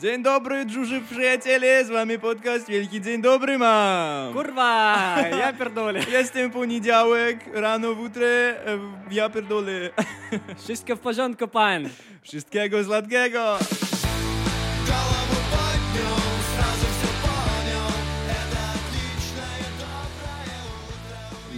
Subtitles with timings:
[0.00, 4.32] Dzień dobry, dżuży przyjaciele, z wami podcast Wielki Dzień Dobry mam!
[4.32, 4.96] Kurwa,
[5.40, 6.00] ja pierdolę.
[6.12, 8.78] Jestem poniedziałek, rano w utrę, e,
[9.10, 9.90] ja pierdolę.
[10.64, 11.88] Wszystko w porządku, pan.
[12.22, 13.58] Wszystkiego sladkiego.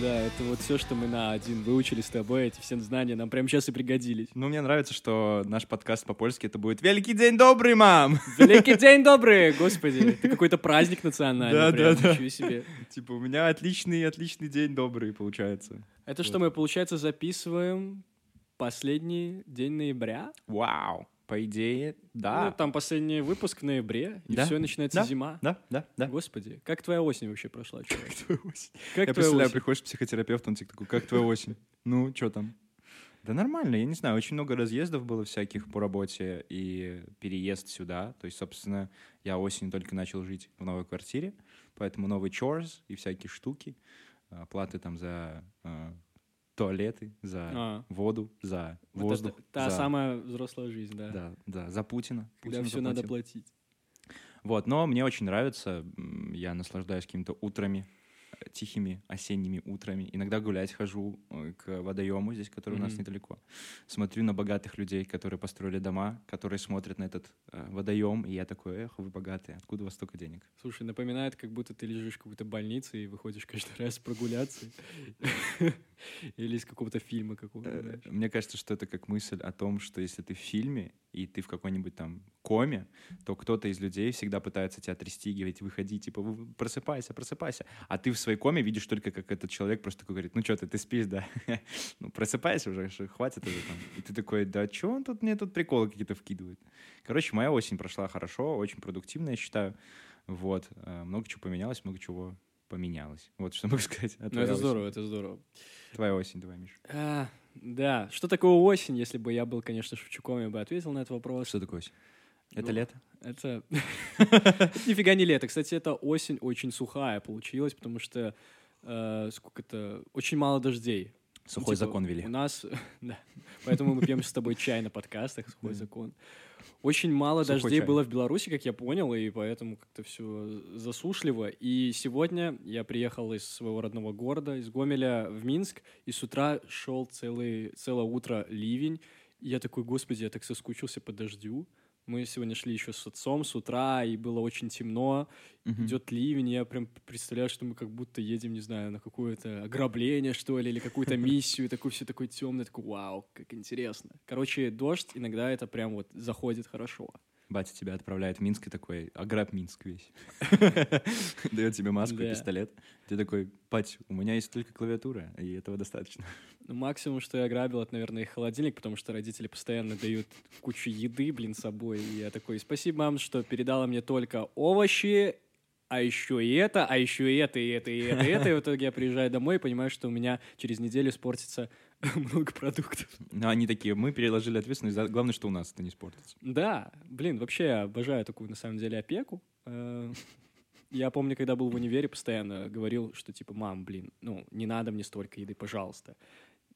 [0.05, 3.31] Да, это вот все, что мы на один выучили с тобой, эти все знания нам
[3.31, 4.29] прямо сейчас и пригодились.
[4.35, 8.21] Ну, мне нравится, что наш подкаст по-польски это будет Wielki Dzień Dobry мам.
[8.37, 10.19] Великий день добрый, господи.
[10.23, 11.59] Это какой-то праздник национальный.
[11.59, 12.29] Да, прям, да, да.
[12.29, 12.65] себе.
[12.91, 15.83] Типа, у меня отличный, отличный день добрый получается.
[16.05, 18.05] Это что, мы, получается, записываем
[18.59, 20.33] последний день ноября?
[20.47, 21.09] Вау.
[21.27, 22.51] По идее, Ну, да.
[22.53, 24.45] там последний выпуск в ноябре, и Да.
[24.45, 25.05] все, начинается Да.
[25.07, 25.39] зима.
[25.41, 26.07] Да, да, да.
[26.07, 28.05] Господи, как твоя осень вообще прошла, чувак?
[28.09, 28.71] Как твоя осень?
[28.73, 29.53] Как Я твоя представляю, осень?
[29.53, 31.57] приходишь к психотерапевту, он тебе такой, как твоя осень?
[31.85, 32.55] Ну, что там?
[33.23, 38.13] Да нормально, я не знаю, очень много разъездов было всяких по работе и переезд сюда.
[38.21, 38.91] То есть, собственно,
[39.25, 41.33] я осенью только начал жить в новой квартире,
[41.75, 43.77] поэтому новый chores и всякие штуки,
[44.51, 45.95] платы там за а,
[46.55, 47.85] туалеты, за А.
[47.89, 49.33] воду, за Вот воздух.
[49.33, 51.11] это та за- самая взрослая жизнь, да.
[51.11, 52.31] Да, да, за Путина.
[52.41, 53.47] Когда Путин все надо платить.
[54.45, 55.85] Вот, но мне очень нравится,
[56.33, 57.87] я наслаждаюсь какими-то утрами,
[58.41, 60.11] э, тихими осенними утрами.
[60.13, 63.39] Иногда гулять хожу э, к водоему здесь, который у нас недалеко.
[63.87, 68.45] Смотрю на богатых людей, которые построили дома, которые смотрят на этот э, водоем, и я
[68.45, 70.47] такой, эх, вы богатые, откуда у вас столько денег?
[70.61, 74.67] Слушай, напоминает, как будто ты лежишь в какой-то больнице и выходишь каждый раз прогуляться.
[76.37, 77.71] Или из какого-то фильма какого-то.
[77.71, 77.99] Э.
[78.07, 81.41] Мне кажется, что это как мысль о том, что если ты в фильме, и ты
[81.43, 82.87] в какой-нибудь там коме,
[83.25, 87.65] то кто-то из людей всегда пытается тебя трясти говорить, выходи, типа, «Вы- просыпайся, просыпайся.
[87.89, 90.57] А ты в своей коме видишь только, как этот человек просто такой говорит, ну что
[90.57, 91.27] ты, ты спишь, да?
[92.01, 93.77] Ну просыпайся уже, хватит уже там.
[93.97, 96.59] И ты такой, да что он тут мне тут приколы какие-то вкидывает?
[97.05, 99.77] Короче, моя осень прошла хорошо, очень продуктивно, я считаю.
[100.27, 100.69] Вот.
[100.77, 102.37] Э, Много чего поменялось, много чего
[102.69, 103.31] поменялось.
[103.39, 104.17] Вот что могу сказать.
[104.21, 104.57] А Ну, это осень?
[104.57, 105.39] здорово, это здорово.
[105.95, 106.75] Твоя осень, давай, Миша.
[106.89, 108.97] А, Да, что такое осень?
[108.97, 111.49] Если бы я был, конечно, Шевчуком, я бы ответил на этот вопрос.
[111.49, 111.93] Что такое осень?
[112.53, 113.01] Это Ну, лето?
[113.21, 113.63] Это
[114.19, 115.47] это нифига не лето.
[115.49, 118.35] Кстати, эта осень очень сухая получилась, потому что
[118.83, 121.13] э, сколько-то очень мало дождей.
[121.47, 122.25] Сухой типа, закон ввели.
[122.25, 122.65] У нас,
[123.01, 123.19] да.
[123.65, 126.13] Поэтому мы пьем с тобой чай на подкастах, сухой закон.
[126.83, 127.87] Очень мало Сухой дождей чай.
[127.87, 131.49] было в Беларуси, как я понял, и поэтому как-то все засушливо.
[131.49, 136.61] И сегодня я приехал из своего родного города, из Гомеля в Минск, и с утра
[136.69, 139.01] шел целый, целое утро ливень.
[139.41, 141.67] И я такой, господи, я так соскучился по дождю.
[142.07, 145.29] Мы сегодня шли еще с отцом с утра, и было очень темно
[145.65, 145.95] Мгм.
[145.95, 150.33] идет ливень, я прям представляю, что мы как будто едем, не знаю, на какое-то ограбление,
[150.35, 154.11] что ли, или какую-то миссию, такой все такой темный, такой, вау, как интересно.
[154.27, 157.09] Короче, дождь иногда это прям вот заходит хорошо.
[157.55, 160.11] Батя тебя отправляет в Минск и такой, ограбь Минск весь.
[161.53, 162.73] Дает тебе маску, и пистолет.
[163.07, 166.25] Ты такой, бать, у меня есть только клавиатура, и этого достаточно.
[166.67, 170.27] Ну, максимум, что я грабил, это, наверное, их холодильник, потому что родители постоянно дают
[170.63, 172.01] кучу еды, блин, с собой.
[172.01, 175.37] И я такой, спасибо, мам, что передала мне только овощи,
[175.89, 178.49] а еще и это, а еще и это, и это, и это, и это.
[178.49, 181.71] И в итоге я приезжаю домой и понимаю, что у меня через неделю испортится
[182.17, 183.09] много продуктов.
[183.33, 186.37] Но они такие, мы переложили ответственность, за- главное, что у нас это не испортится.
[186.41, 189.43] Да, блин, вообще я обожаю такую, на самом деле, опеку.
[189.67, 190.13] Э,
[190.91, 194.93] Я помню, когда был в универе, постоянно говорил, что типа, мам, блин, ну, не надо
[194.93, 196.17] мне столько еды, пожалуйста.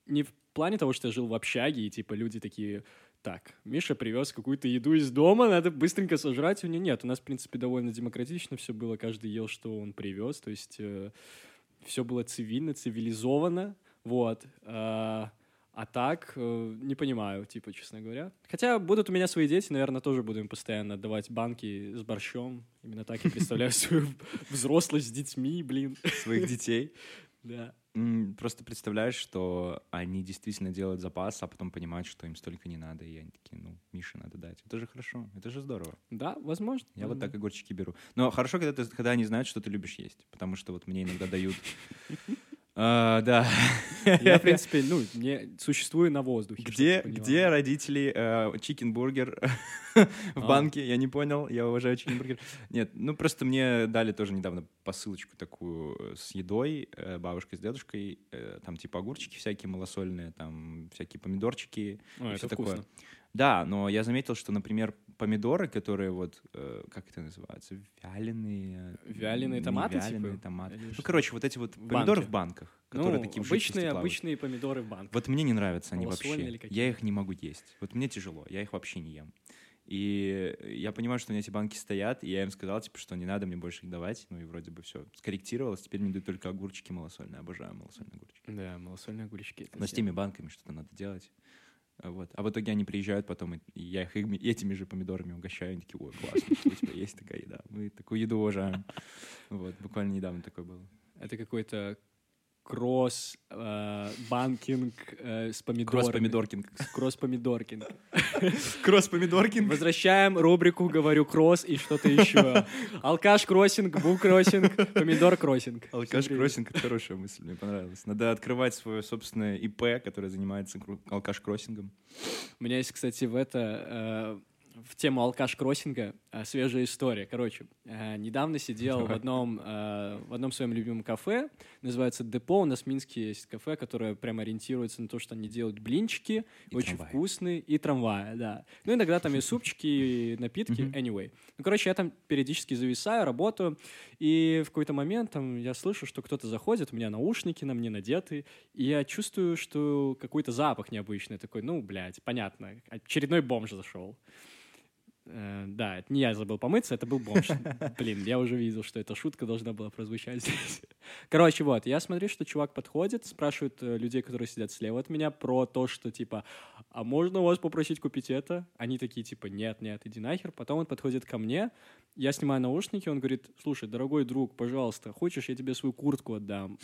[0.07, 2.83] Не в плане того, что я жил в общаге, и типа люди такие,
[3.23, 6.65] так, Миша привез какую-то еду из дома, надо быстренько сожрать.
[6.65, 9.93] У него нет, у нас, в принципе, довольно демократично все было, каждый ел, что он
[9.93, 10.81] привез, то есть
[11.85, 13.77] все было цивильно, цивилизованно,
[14.09, 14.45] вот.
[14.65, 15.31] А
[15.79, 18.33] а так, э, не понимаю, типа, честно говоря.
[18.51, 22.65] Хотя будут у меня свои дети, наверное, тоже буду им постоянно отдавать банки с борщом.
[22.83, 24.09] Именно так я представляю свою
[24.51, 25.97] взрослость с детьми, блин.
[26.25, 26.93] Своих детей.
[27.45, 27.73] Да.
[28.37, 33.05] Просто представляешь, что они действительно делают запас, а потом понимают, что им столько не надо,
[33.05, 34.59] и они такие, ну, Мише надо дать.
[34.67, 35.97] Это же хорошо, это же здорово.
[36.11, 36.87] Да, возможно.
[36.97, 37.95] Я вот так огурчики беру.
[38.17, 40.27] Но хорошо, когда, ты, когда они знают, что ты любишь есть.
[40.31, 41.55] Потому что вот мне иногда дают...
[42.81, 43.47] А, Да.
[44.23, 46.63] Я, в принципе, ну, не существую на воздухе.
[46.63, 48.15] Где, где родители
[48.61, 49.37] чикенбургер
[49.95, 50.41] в А.
[50.41, 50.87] банке?
[50.87, 52.39] Я не понял, я уважаю чикенбургер.
[52.71, 57.59] Нет, ну просто мне дали тоже недавно посылочку такую э, с едой, э, бабушка с
[57.59, 62.01] дедушкой, э, там типа огурчики всякие малосольные, там всякие помидорчики.
[62.21, 62.85] Ой, и это всё такое.
[63.35, 68.97] Да, но я заметил, что, например, помидоры, которые вот, э, как это называется, вяленые...
[69.05, 70.43] Вяленые не томаты, вяленые типа?
[70.43, 70.75] томаты.
[70.77, 71.03] Или Ну, что?
[71.03, 72.23] короче, вот эти вот помидоры банке.
[72.23, 75.11] в банках, которые Ну, такие обычные, обычные помидоры в банке.
[75.13, 76.59] Вот мне не нравятся они вообще.
[76.71, 77.77] Я их не могу есть.
[77.81, 79.33] Вот мне тяжело, я их вообще не ем.
[79.87, 83.17] И я понимаю, что у меня эти банки стоят, и я им сказал, типа, что
[83.17, 84.27] не надо мне больше их давать.
[84.29, 85.81] Ну и вроде бы все скорректировалось.
[85.81, 87.41] Теперь мне дают только огурчики малосольные.
[87.41, 88.43] Обожаю малосольные огурчики.
[88.49, 89.63] Да, малосольные огуречки.
[89.63, 91.33] это Но с теми банками что-то надо делать.
[92.03, 92.31] Вот.
[92.35, 95.73] А в итоге они приезжают потом, и я их ими- этими же помидорами угощаю.
[95.73, 97.61] Они такие, ой, классно, что у тебя есть такая еда.
[97.71, 98.85] Мы такую еду уважаем.
[99.51, 99.75] Вот.
[99.81, 100.87] Буквально недавно такое было.
[101.19, 101.99] Это какой-то
[102.69, 106.03] кросс э, банкинг э, с помидорами.
[106.03, 106.67] Кросс-помидоркинг.
[106.93, 107.85] Кросс помидоркинг.
[108.83, 109.71] Кросс-помидоркинг?
[109.71, 112.67] Возвращаем рубрику «Говорю кросс» и что-то еще.
[113.03, 115.85] Алкаш кроссинг, бук кроссинг, помидор кроссинг.
[115.93, 116.41] Алкаш Всем привет.
[116.41, 118.05] кроссинг— это хорошая мысль, мне понравилось.
[118.05, 121.91] Надо открывать свое собственное ИП, которое занимается кру- алкаш кроссингом.
[122.61, 124.39] У меня есть, кстати, в это...
[124.85, 127.27] в тему алкаш кроссинга э, свежая история.
[127.27, 131.49] Короче, э, недавно сидел в одном, э, в одном своем любимом кафе,
[131.83, 132.61] называется Депо.
[132.61, 136.45] У нас в Минске есть кафе, которое прям ориентируется на то, что они делают блинчики,
[136.71, 137.09] И очень трамваи.
[137.09, 138.65] вкусные, и трамваи, да.
[138.85, 141.31] Ну, иногда там и супчики, и напитки, anyway.
[141.57, 143.79] Ну, короче, я там периодически зависаю, работаю,
[144.19, 147.91] и в какой-то момент там я слышу, что кто-то заходит, у меня наушники на мне
[147.91, 154.17] надеты, и я чувствую, что какой-то запах необычный такой, ну, блядь, понятно, очередной бомж зашел.
[155.31, 157.49] Э, да, это не я забыл помыться, это был бомж.
[157.99, 160.83] Блин, я уже видел, что эта шутка должна была прозвучать здесь.
[161.29, 165.31] Короче, вот, я смотрю, что чувак подходит, спрашивает э, людей, которые сидят слева от меня,
[165.31, 166.45] про то, что, типа,
[166.91, 168.67] а можно у вас попросить купить это?
[168.77, 170.53] Они такие, типа, нет, нет, иди нахер.
[170.53, 171.71] Потом он подходит ко мне,
[172.19, 176.77] я снимаю наушники, он говорит, слушай, дорогой друг, пожалуйста, хочешь, я тебе свою куртку отдам?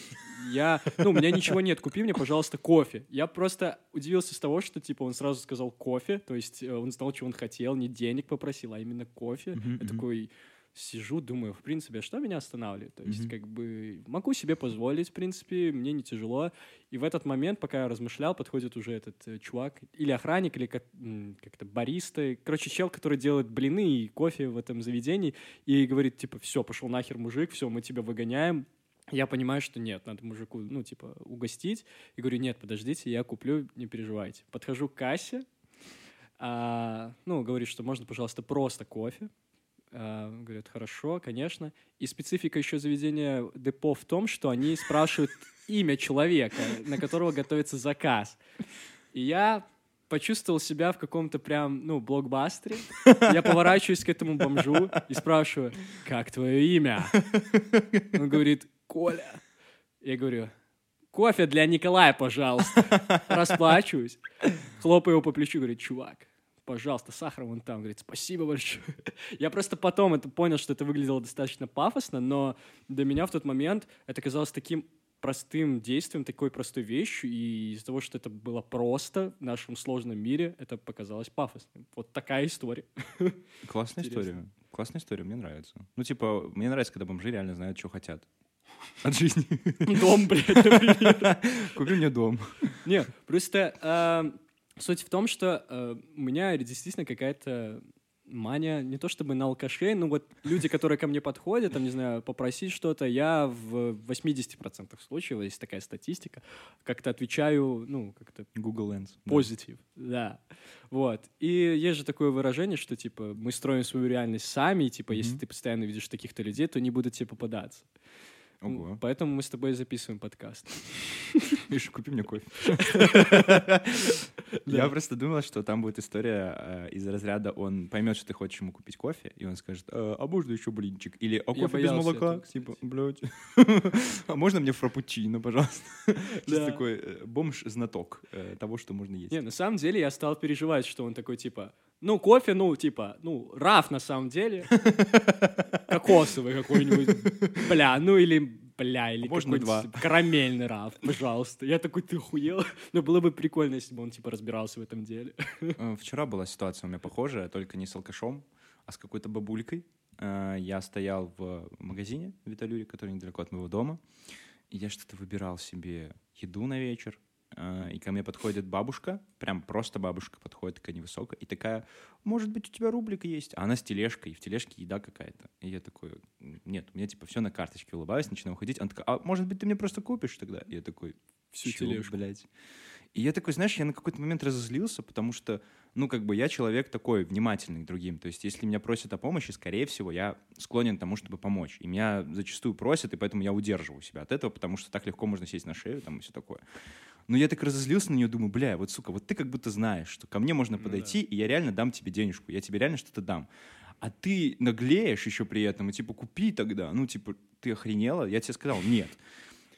[0.53, 3.05] Я, ну, у меня ничего нет, купи мне, пожалуйста, кофе.
[3.09, 6.93] Я просто удивился с того, что, типа, он сразу сказал кофе, то есть э, он
[6.93, 9.55] знал, чего он хотел, не денег попросил, а именно кофе.
[9.55, 10.31] Мгм, Я такой
[10.77, 12.97] сижу, думаю, в принципе, а что меня останавливает?
[12.97, 13.31] То есть, Мгм.
[13.31, 16.51] как бы, могу себе позволить, в принципе, мне не тяжело.
[16.91, 20.67] И в этот момент, пока я размышлял, подходит уже этот э, чувак, или охранник, или
[20.67, 20.83] как,
[21.43, 25.35] как-то бариста, короче, чел, который делает блины и кофе в этом заведении,
[25.65, 28.67] и говорит, типа, все, пошел нахер, мужик, все, мы тебя выгоняем.
[29.13, 31.85] Я понимаю, что нет, надо мужику, ну, типа, угостить.
[32.17, 34.43] И говорю, нет, подождите, я куплю, не переживайте.
[34.51, 35.45] Подхожу к кассе,
[36.39, 39.29] а, ну, говорит, что можно, пожалуйста, просто кофе.
[39.93, 41.73] А, говорят, хорошо, конечно.
[41.99, 45.31] И специфика еще заведения депо в том, что они спрашивают
[45.69, 48.37] имя человека, на которого готовится заказ.
[49.13, 49.65] И я
[50.09, 52.77] почувствовал себя в каком-то прям, ну, блокбастере.
[53.33, 55.73] Я поворачиваюсь к этому бомжу и спрашиваю,
[56.07, 57.07] как твое имя?
[58.13, 59.41] Он говорит, Коля.
[60.01, 60.51] Я говорю,
[61.11, 63.23] кофе для Николая, пожалуйста.
[63.29, 64.19] Расплачиваюсь.
[64.85, 66.29] Хлопаю его по плечу, говорит, чувак,
[66.67, 67.79] пожалуйста, сахар вон там.
[67.79, 68.85] Говорит, спасибо большое.
[69.39, 72.55] Я просто потом это понял, что это выглядело достаточно пафосно, но
[72.89, 74.85] для меня в тот момент это казалось таким
[75.21, 80.19] простым действием, такой простой вещью, и из-за того, что это было просто в нашем сложном
[80.19, 81.87] мире, это показалось пафосным.
[81.97, 82.85] Вот такая история.
[83.67, 84.21] Классная Интересно.
[84.21, 84.49] история.
[84.71, 85.75] Классная история, мне нравится.
[85.97, 88.23] Ну, типа, мне нравится, когда бомжи реально знают, что хотят
[89.03, 89.47] от жизни.
[89.99, 91.39] Дом, блядь, например.
[91.75, 92.39] Купи мне дом.
[92.85, 94.44] Не, просто э,
[94.79, 97.83] суть в том, что э, у меня действительно какая-то
[98.27, 101.91] мания, не то чтобы на алкашей, но вот люди, которые ко мне подходят, там, не
[101.91, 106.43] знаю, попросить что-то, я в 80% случаев, есть такая статистика,
[106.85, 109.11] как-то отвечаю, ну, как-то Google Lens.
[109.25, 109.31] Да.
[109.31, 110.41] позитив, да.
[110.91, 111.23] Вот.
[111.39, 115.33] И есть же такое выражение, что, типа, мы строим свою реальность сами, и, типа, если
[115.33, 115.41] Мгм.
[115.41, 117.85] ты постоянно видишь таких-то людей, то не будут тебе попадаться.
[118.63, 118.97] Ого.
[119.03, 120.67] Поэтому мы с тобой записываем подкаст.
[121.69, 122.47] Миша, купи мне кофе.
[124.67, 128.61] Я просто думал, что там будет история э, из разряда, он поймет, что ты хочешь
[128.61, 131.17] ему купить кофе, и он скажет, «Э, а можно еще блинчик?
[131.21, 132.41] Или, а кофе без молока?
[132.53, 133.21] Типа, блядь.
[134.27, 135.83] А можно мне фрапучино, пожалуйста?
[136.47, 136.67] Чисто Да.
[136.67, 138.23] такой э, бомж-знаток
[138.59, 139.33] того, что можно есть.
[139.33, 143.17] Не, на самом деле я стал переживать, что он такой, типа, ну, кофе, ну, типа,
[143.23, 144.67] ну, раф на самом деле.
[145.89, 147.09] Кокосовый какой-нибудь.
[147.69, 150.01] Бля, ну или, бля, или Можно какой-нибудь два.
[150.01, 151.67] карамельный раф, пожалуйста.
[151.67, 152.63] Я такой, ты охуел?
[152.93, 155.35] Ну, было бы прикольно, если бы он, типа, разбирался в этом деле.
[155.61, 158.43] Э, Вчера была ситуация у меня похожая, только не с алкашом,
[158.87, 159.85] а с какой-то бабулькой.
[160.19, 163.99] Э, Я стоял в магазине в Виталюре, который недалеко от моего дома,
[164.71, 167.19] и я что-то выбирал себе еду на вечер.
[167.57, 171.87] Э, И ко мне подходит бабушка, прям просто бабушка подходит, такая невысокая, и такая,
[172.25, 173.53] может быть, у тебя рублик есть?
[173.57, 175.49] А она с тележкой, и в тележке еда какая-то.
[175.61, 178.81] И я такой, нет, у меня типа все на карточке, улыбаюсь, начинаю уходить.
[178.81, 180.59] Она такая, а может быть, ты мне просто купишь тогда?
[180.67, 181.15] И я такой,
[181.53, 182.17] Всю «Чё, тележку.
[182.17, 182.47] блядь?
[183.13, 185.63] И я такой, знаешь, я на какой-то момент разозлился, потому что,
[185.95, 188.19] ну, как бы я человек такой внимательный к другим.
[188.19, 191.77] То есть, если меня просят о помощи, скорее всего, я склонен к тому, чтобы помочь.
[191.79, 195.27] И меня зачастую просят, и поэтому я удерживаю себя от этого, потому что так легко
[195.27, 196.61] можно сесть на шею там и все такое.
[197.27, 200.09] Но я так разозлился на нее, думаю, бля, вот, сука, вот ты как будто знаешь,
[200.09, 202.99] что ко мне можно Ну подойти, и я реально дам тебе денежку, я тебе реально
[202.99, 203.49] что-то дам.
[204.01, 206.93] А ты наглеешь еще при этом, и типа, купи тогда.
[206.93, 208.25] Ну, типа, ты охренела?
[208.25, 209.09] Я тебе сказал, нет.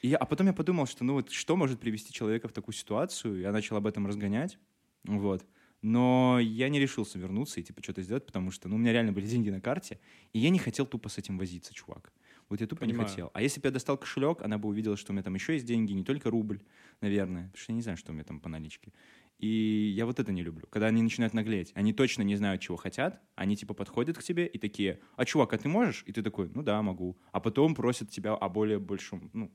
[0.01, 2.75] И я- а потом я подумал, что, ну вот, что может привести человека в такую
[2.75, 3.39] ситуацию?
[3.39, 4.57] Я начал об этом разгонять,
[5.05, 5.45] вот.
[5.81, 9.13] Но я не решился вернуться и, типа, что-то сделать, потому что, ну, у меня реально
[9.13, 9.99] были деньги на карте,
[10.33, 12.11] и я не хотел тупо с этим возиться, чувак.
[12.49, 13.09] Вот я тупо не Понимаю.
[13.09, 13.31] хотел.
[13.33, 15.65] А если бы я достал кошелек, она бы увидела, что у меня там еще есть
[15.65, 16.61] деньги, не только рубль,
[17.01, 18.93] наверное, потому что я не знаю, что у меня там по наличке.
[19.39, 21.71] И я вот это не люблю, когда они начинают наглеть.
[21.75, 25.53] Они точно не знают, чего хотят, они типа подходят к тебе и такие, а чувак,
[25.53, 26.03] а ты можешь?
[26.07, 27.17] И ты такой, ну да, могу.
[27.31, 29.51] А потом просят тебя о более большом, ну,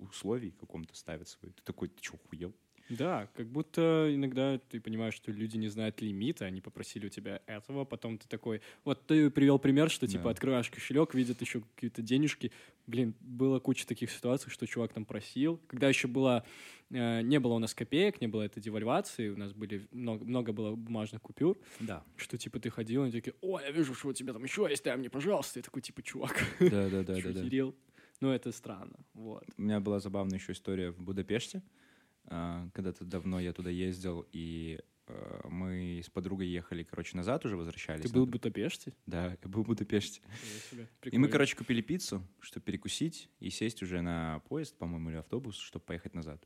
[0.00, 1.52] условии каком-то ставят свой.
[1.52, 2.54] Ты такой, ты что, хуел?
[2.90, 7.40] Да, как будто иногда ты понимаешь, что люди не знают лимита, они попросили у тебя
[7.46, 8.60] этого, потом ты такой...
[8.84, 10.30] Вот ты привел пример, что типа Да.
[10.30, 12.52] открываешь кошелек, видят еще какие-то денежки.
[12.86, 15.58] Блин, было куча таких ситуаций, что чувак там просил.
[15.66, 16.44] Когда еще было...
[16.90, 20.52] э, не было у нас копеек, не было этой девальвации, у нас были много, много
[20.52, 22.04] было бумажных купюр, Да.
[22.16, 24.84] что типа ты ходил, они такие, о, я вижу, что у тебя там еще есть,
[24.84, 25.58] дай мне, пожалуйста.
[25.58, 27.16] Я такой, типа, чувак, Да, да?
[28.20, 29.44] Ну, это странно, вот.
[29.58, 31.62] У меня была забавная еще история в Будапеште.
[32.26, 37.56] А, Когда-то давно я туда ездил, и э, мы с подругой ехали, короче, назад уже
[37.56, 38.02] возвращались.
[38.02, 38.94] Ты был в Будапеште?
[39.06, 40.22] Да, я был в Будапеште.
[41.04, 45.56] И мы, короче, купили пиццу, чтобы перекусить и сесть уже на поезд, по-моему, или автобус,
[45.56, 46.42] чтобы поехать назад.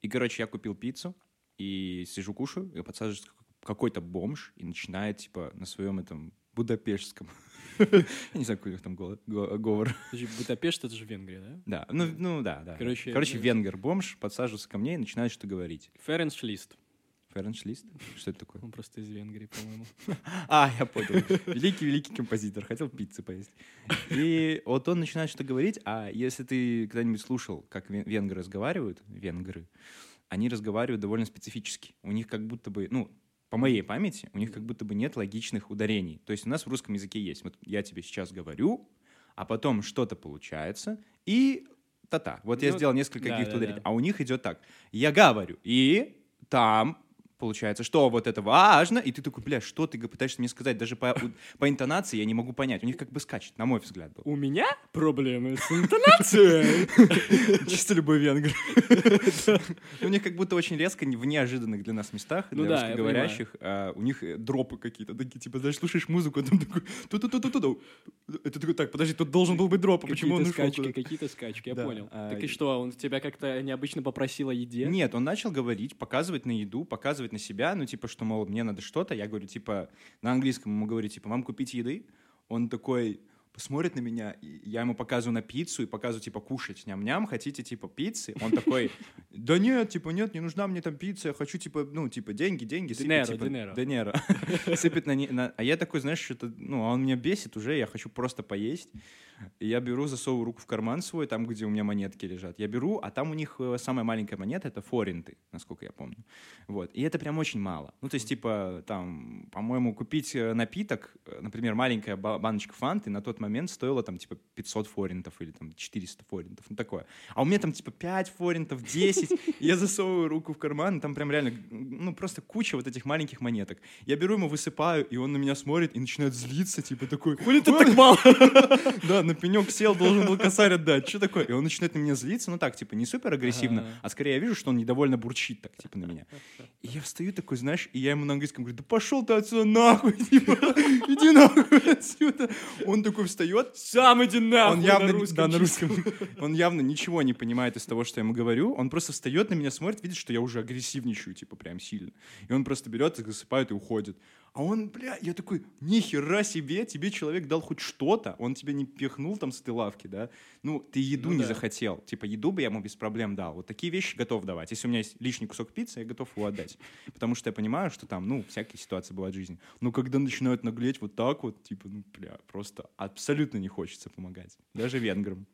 [0.00, 1.14] И, короче, я купил пиццу
[1.58, 3.30] и сижу, кушаю, и подсаживается
[3.62, 7.28] какой-то бомж и начинает, типа, на своем этом будапештском.
[7.78, 9.94] Я не знаю, какой у них там говор.
[10.38, 11.60] Будапешт это же Венгрия, да?
[11.66, 12.76] Да, ну, ну да, да.
[12.76, 15.90] Короче, Короче, ну- венгер-бомж подсаживается ко мне и начинает что-то говорить.
[16.06, 16.76] Ференшлист.
[17.34, 17.86] Ференшлист?
[18.16, 18.60] Что это такое?
[18.62, 19.86] Он просто из Венгрии, по-моему.
[20.48, 21.08] А, я понял.
[21.46, 22.64] Великий-великий композитор.
[22.66, 23.50] Хотел пиццы поесть.
[24.10, 29.02] И вот он начинает что-то говорить, а если ты когда-нибудь слушал, как вен- венгры разговаривают,
[29.08, 29.66] венгры,
[30.28, 31.94] они разговаривают довольно специфически.
[32.02, 33.10] У них как будто бы, ну,
[33.52, 36.22] по моей памяти, у них как будто бы нет логичных ударений.
[36.24, 37.44] То есть у нас в русском языке есть.
[37.44, 38.88] Вот я тебе сейчас говорю,
[39.34, 41.66] а потом что-то получается, и
[42.08, 42.40] та-та.
[42.44, 43.76] Вот я Ну, сделал несколько да, каких-то да, ударений.
[43.76, 43.82] да.
[43.84, 44.62] А у них идет так.
[44.90, 46.16] Я говорю, и
[46.48, 47.01] там
[47.42, 50.78] получается, что вот это важно, и ты такой, бля, что ты пытаешься мне сказать?
[50.78, 51.12] Даже по,
[51.58, 52.84] по интонации я не могу понять.
[52.84, 54.12] У них как бы скачет, на мой взгляд.
[54.12, 54.22] Был.
[54.32, 56.86] У меня проблемы с интонацией.
[57.68, 58.52] Чисто любой венгр.
[60.02, 63.56] У них как будто очень резко, в неожиданных для нас местах, Ну для я русскоговорящих,
[63.58, 67.82] а, у них э, дропы какие-то такие, типа, знаешь, слушаешь музыку, а там такой, ту-ту-ту-ту-ту.
[68.44, 71.26] Это такой, так, подожди, тут должен был быть дроп, а почему он скачки, куда-то?» какие-то
[71.28, 72.08] скачки, я понял.
[72.12, 74.86] а, Так и- что, он тебя как-то необычно попросил о еде?
[74.86, 78.62] Нет, он начал говорить, показывать на еду, показывать на себя, ну, типа, что, мол, мне
[78.62, 79.14] надо что-то.
[79.14, 79.88] Я говорю, типа,
[80.20, 82.06] на английском ему говорю, типа, вам купить еды?
[82.48, 83.20] Он такой
[83.52, 87.62] посмотрит на меня, и я ему показываю на пиццу и показываю, типа, кушать, ням-ням, хотите,
[87.62, 88.34] типа, пиццы?
[88.40, 88.90] Он такой,
[89.30, 92.64] да нет, типа, нет, не нужна мне там пицца, я хочу, типа, ну, типа, деньги,
[92.64, 92.92] деньги.
[92.94, 93.44] сыпет, Денеро, типа,
[93.76, 94.12] денеро.
[94.76, 97.86] Сыпет на, на- А я такой, знаешь, что-то, ну, а он меня бесит уже, я
[97.86, 98.90] хочу просто поесть.
[99.58, 102.60] И я беру, засовываю руку в карман свой, там, где у меня монетки лежат.
[102.60, 106.18] Я беру, а там у них э, самая маленькая монета— это форинты, насколько я помню.
[106.68, 106.92] Вот.
[106.94, 107.92] И это прям очень мало.
[108.02, 113.10] Ну, то есть, типа, там, по-моему, купить э, напиток, э, например, маленькая ба- баночка фанты
[113.10, 117.04] на тот момент стоила, там, типа, 500 форинтов или, там, 400 форинтов, ну, такое.
[117.34, 121.14] А у меня там, типа, 5 форинтов, 10, и я засовываю руку в карман, там
[121.14, 123.78] прям реально, ну, просто куча вот этих маленьких монеток.
[124.06, 127.36] Я беру ему, высыпаю, и он на меня смотрит и начинает злиться, типа, такой...
[127.36, 128.18] Хули ты так мало?
[129.08, 131.08] Да, на пенек сел, должен был косарь отдать.
[131.08, 131.44] Что такое?
[131.44, 134.38] И он начинает на меня злиться, ну так, типа, не супер агрессивно, а скорее я
[134.38, 136.26] вижу, что он недовольно бурчит так, типа, на меня.
[136.82, 139.64] И я встаю такой, знаешь, и я ему на английском говорю, да пошел ты отсюда
[139.64, 140.52] нахуй, типа,
[141.08, 142.50] иди нахуй отсюда.
[142.86, 145.36] Он такой встает, Сам иди нахуй он явно, на русском.
[145.36, 146.04] да, на русском.
[146.38, 148.74] Он явно ничего не понимает из того, что я ему говорю.
[148.74, 152.12] Он просто встает на меня, смотрит, видит, что я уже агрессивничаю, типа, прям сильно.
[152.48, 154.16] И он просто берет, засыпает и уходит.
[154.54, 158.84] А он, бля, я такой, нихера себе, тебе человек дал хоть что-то, он тебя не
[158.84, 160.28] пихнул там с этой лавки, да?
[160.62, 161.48] Ну, ты еду Ну не да.
[161.48, 162.02] захотел.
[162.04, 163.54] Типа, еду бы я ему без проблем дал.
[163.54, 164.70] Вот такие вещи готов давать.
[164.70, 166.76] Если у меня есть лишний кусок пиццы, я готов его отдать.
[167.14, 169.58] Потому что я понимаю, что там, ну, всякие ситуации бывают в жизни.
[169.80, 174.58] Но когда начинают наглеть вот так вот, типа, ну, бля, просто абсолютно не хочется помогать.
[174.74, 175.46] Даже венграм.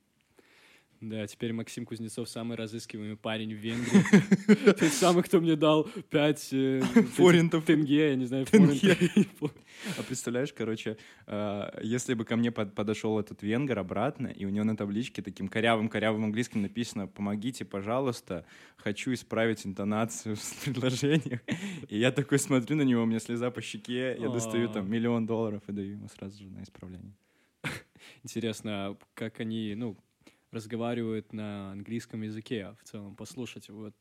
[1.01, 4.65] Да, теперь Максим Кузнецов самый разыскиваемый парень в Венгрии.
[4.73, 6.41] Тот самый, кто мне дал 5
[7.15, 7.65] Форинтов.
[7.65, 8.47] тенге, я не знаю.
[9.97, 10.97] А представляешь, короче,
[11.29, 15.23] э, если бы ко мне под- подошел этот венгер обратно, и у него на табличке
[15.23, 18.45] таким корявым-корявым английским написано «Помогите, пожалуйста,
[18.77, 21.41] хочу исправить интонацию в предложениях».
[21.89, 24.73] И я такой смотрю на него, у меня слеза по щеке, я достаю А.
[24.73, 27.13] там миллион долларов и даю ему сразу же на исправление.
[28.25, 29.97] Интересно, а как они, ну,
[30.51, 33.69] разговаривают на английском языке в целом, послушать.
[33.69, 33.95] Вот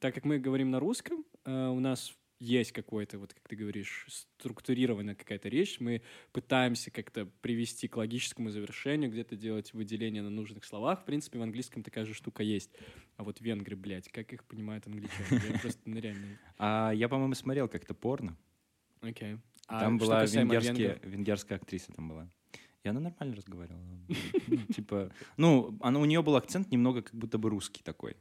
[0.00, 4.06] так как мы говорим на русском, э, у нас есть какой-то, вот как ты говоришь,
[4.08, 10.64] структурированная какая-то речь, мы пытаемся как-то привести к логическому завершению, где-то делать выделение на нужных
[10.64, 11.02] словах.
[11.02, 12.70] В принципе, в английском такая же штука есть.
[13.16, 15.40] А вот венгры, блядь, как их понимают англичане?
[15.50, 16.26] Я просто ну, реально...
[16.58, 18.36] А я, по-моему, смотрел как-то порно.
[19.00, 19.38] Окей.
[19.66, 22.30] А там была венгерская актриса там была.
[22.86, 23.82] И она нормально разговаривала.
[24.46, 28.16] Ну, Типа, ну, она, у нее был акцент немного как будто бы русский такой.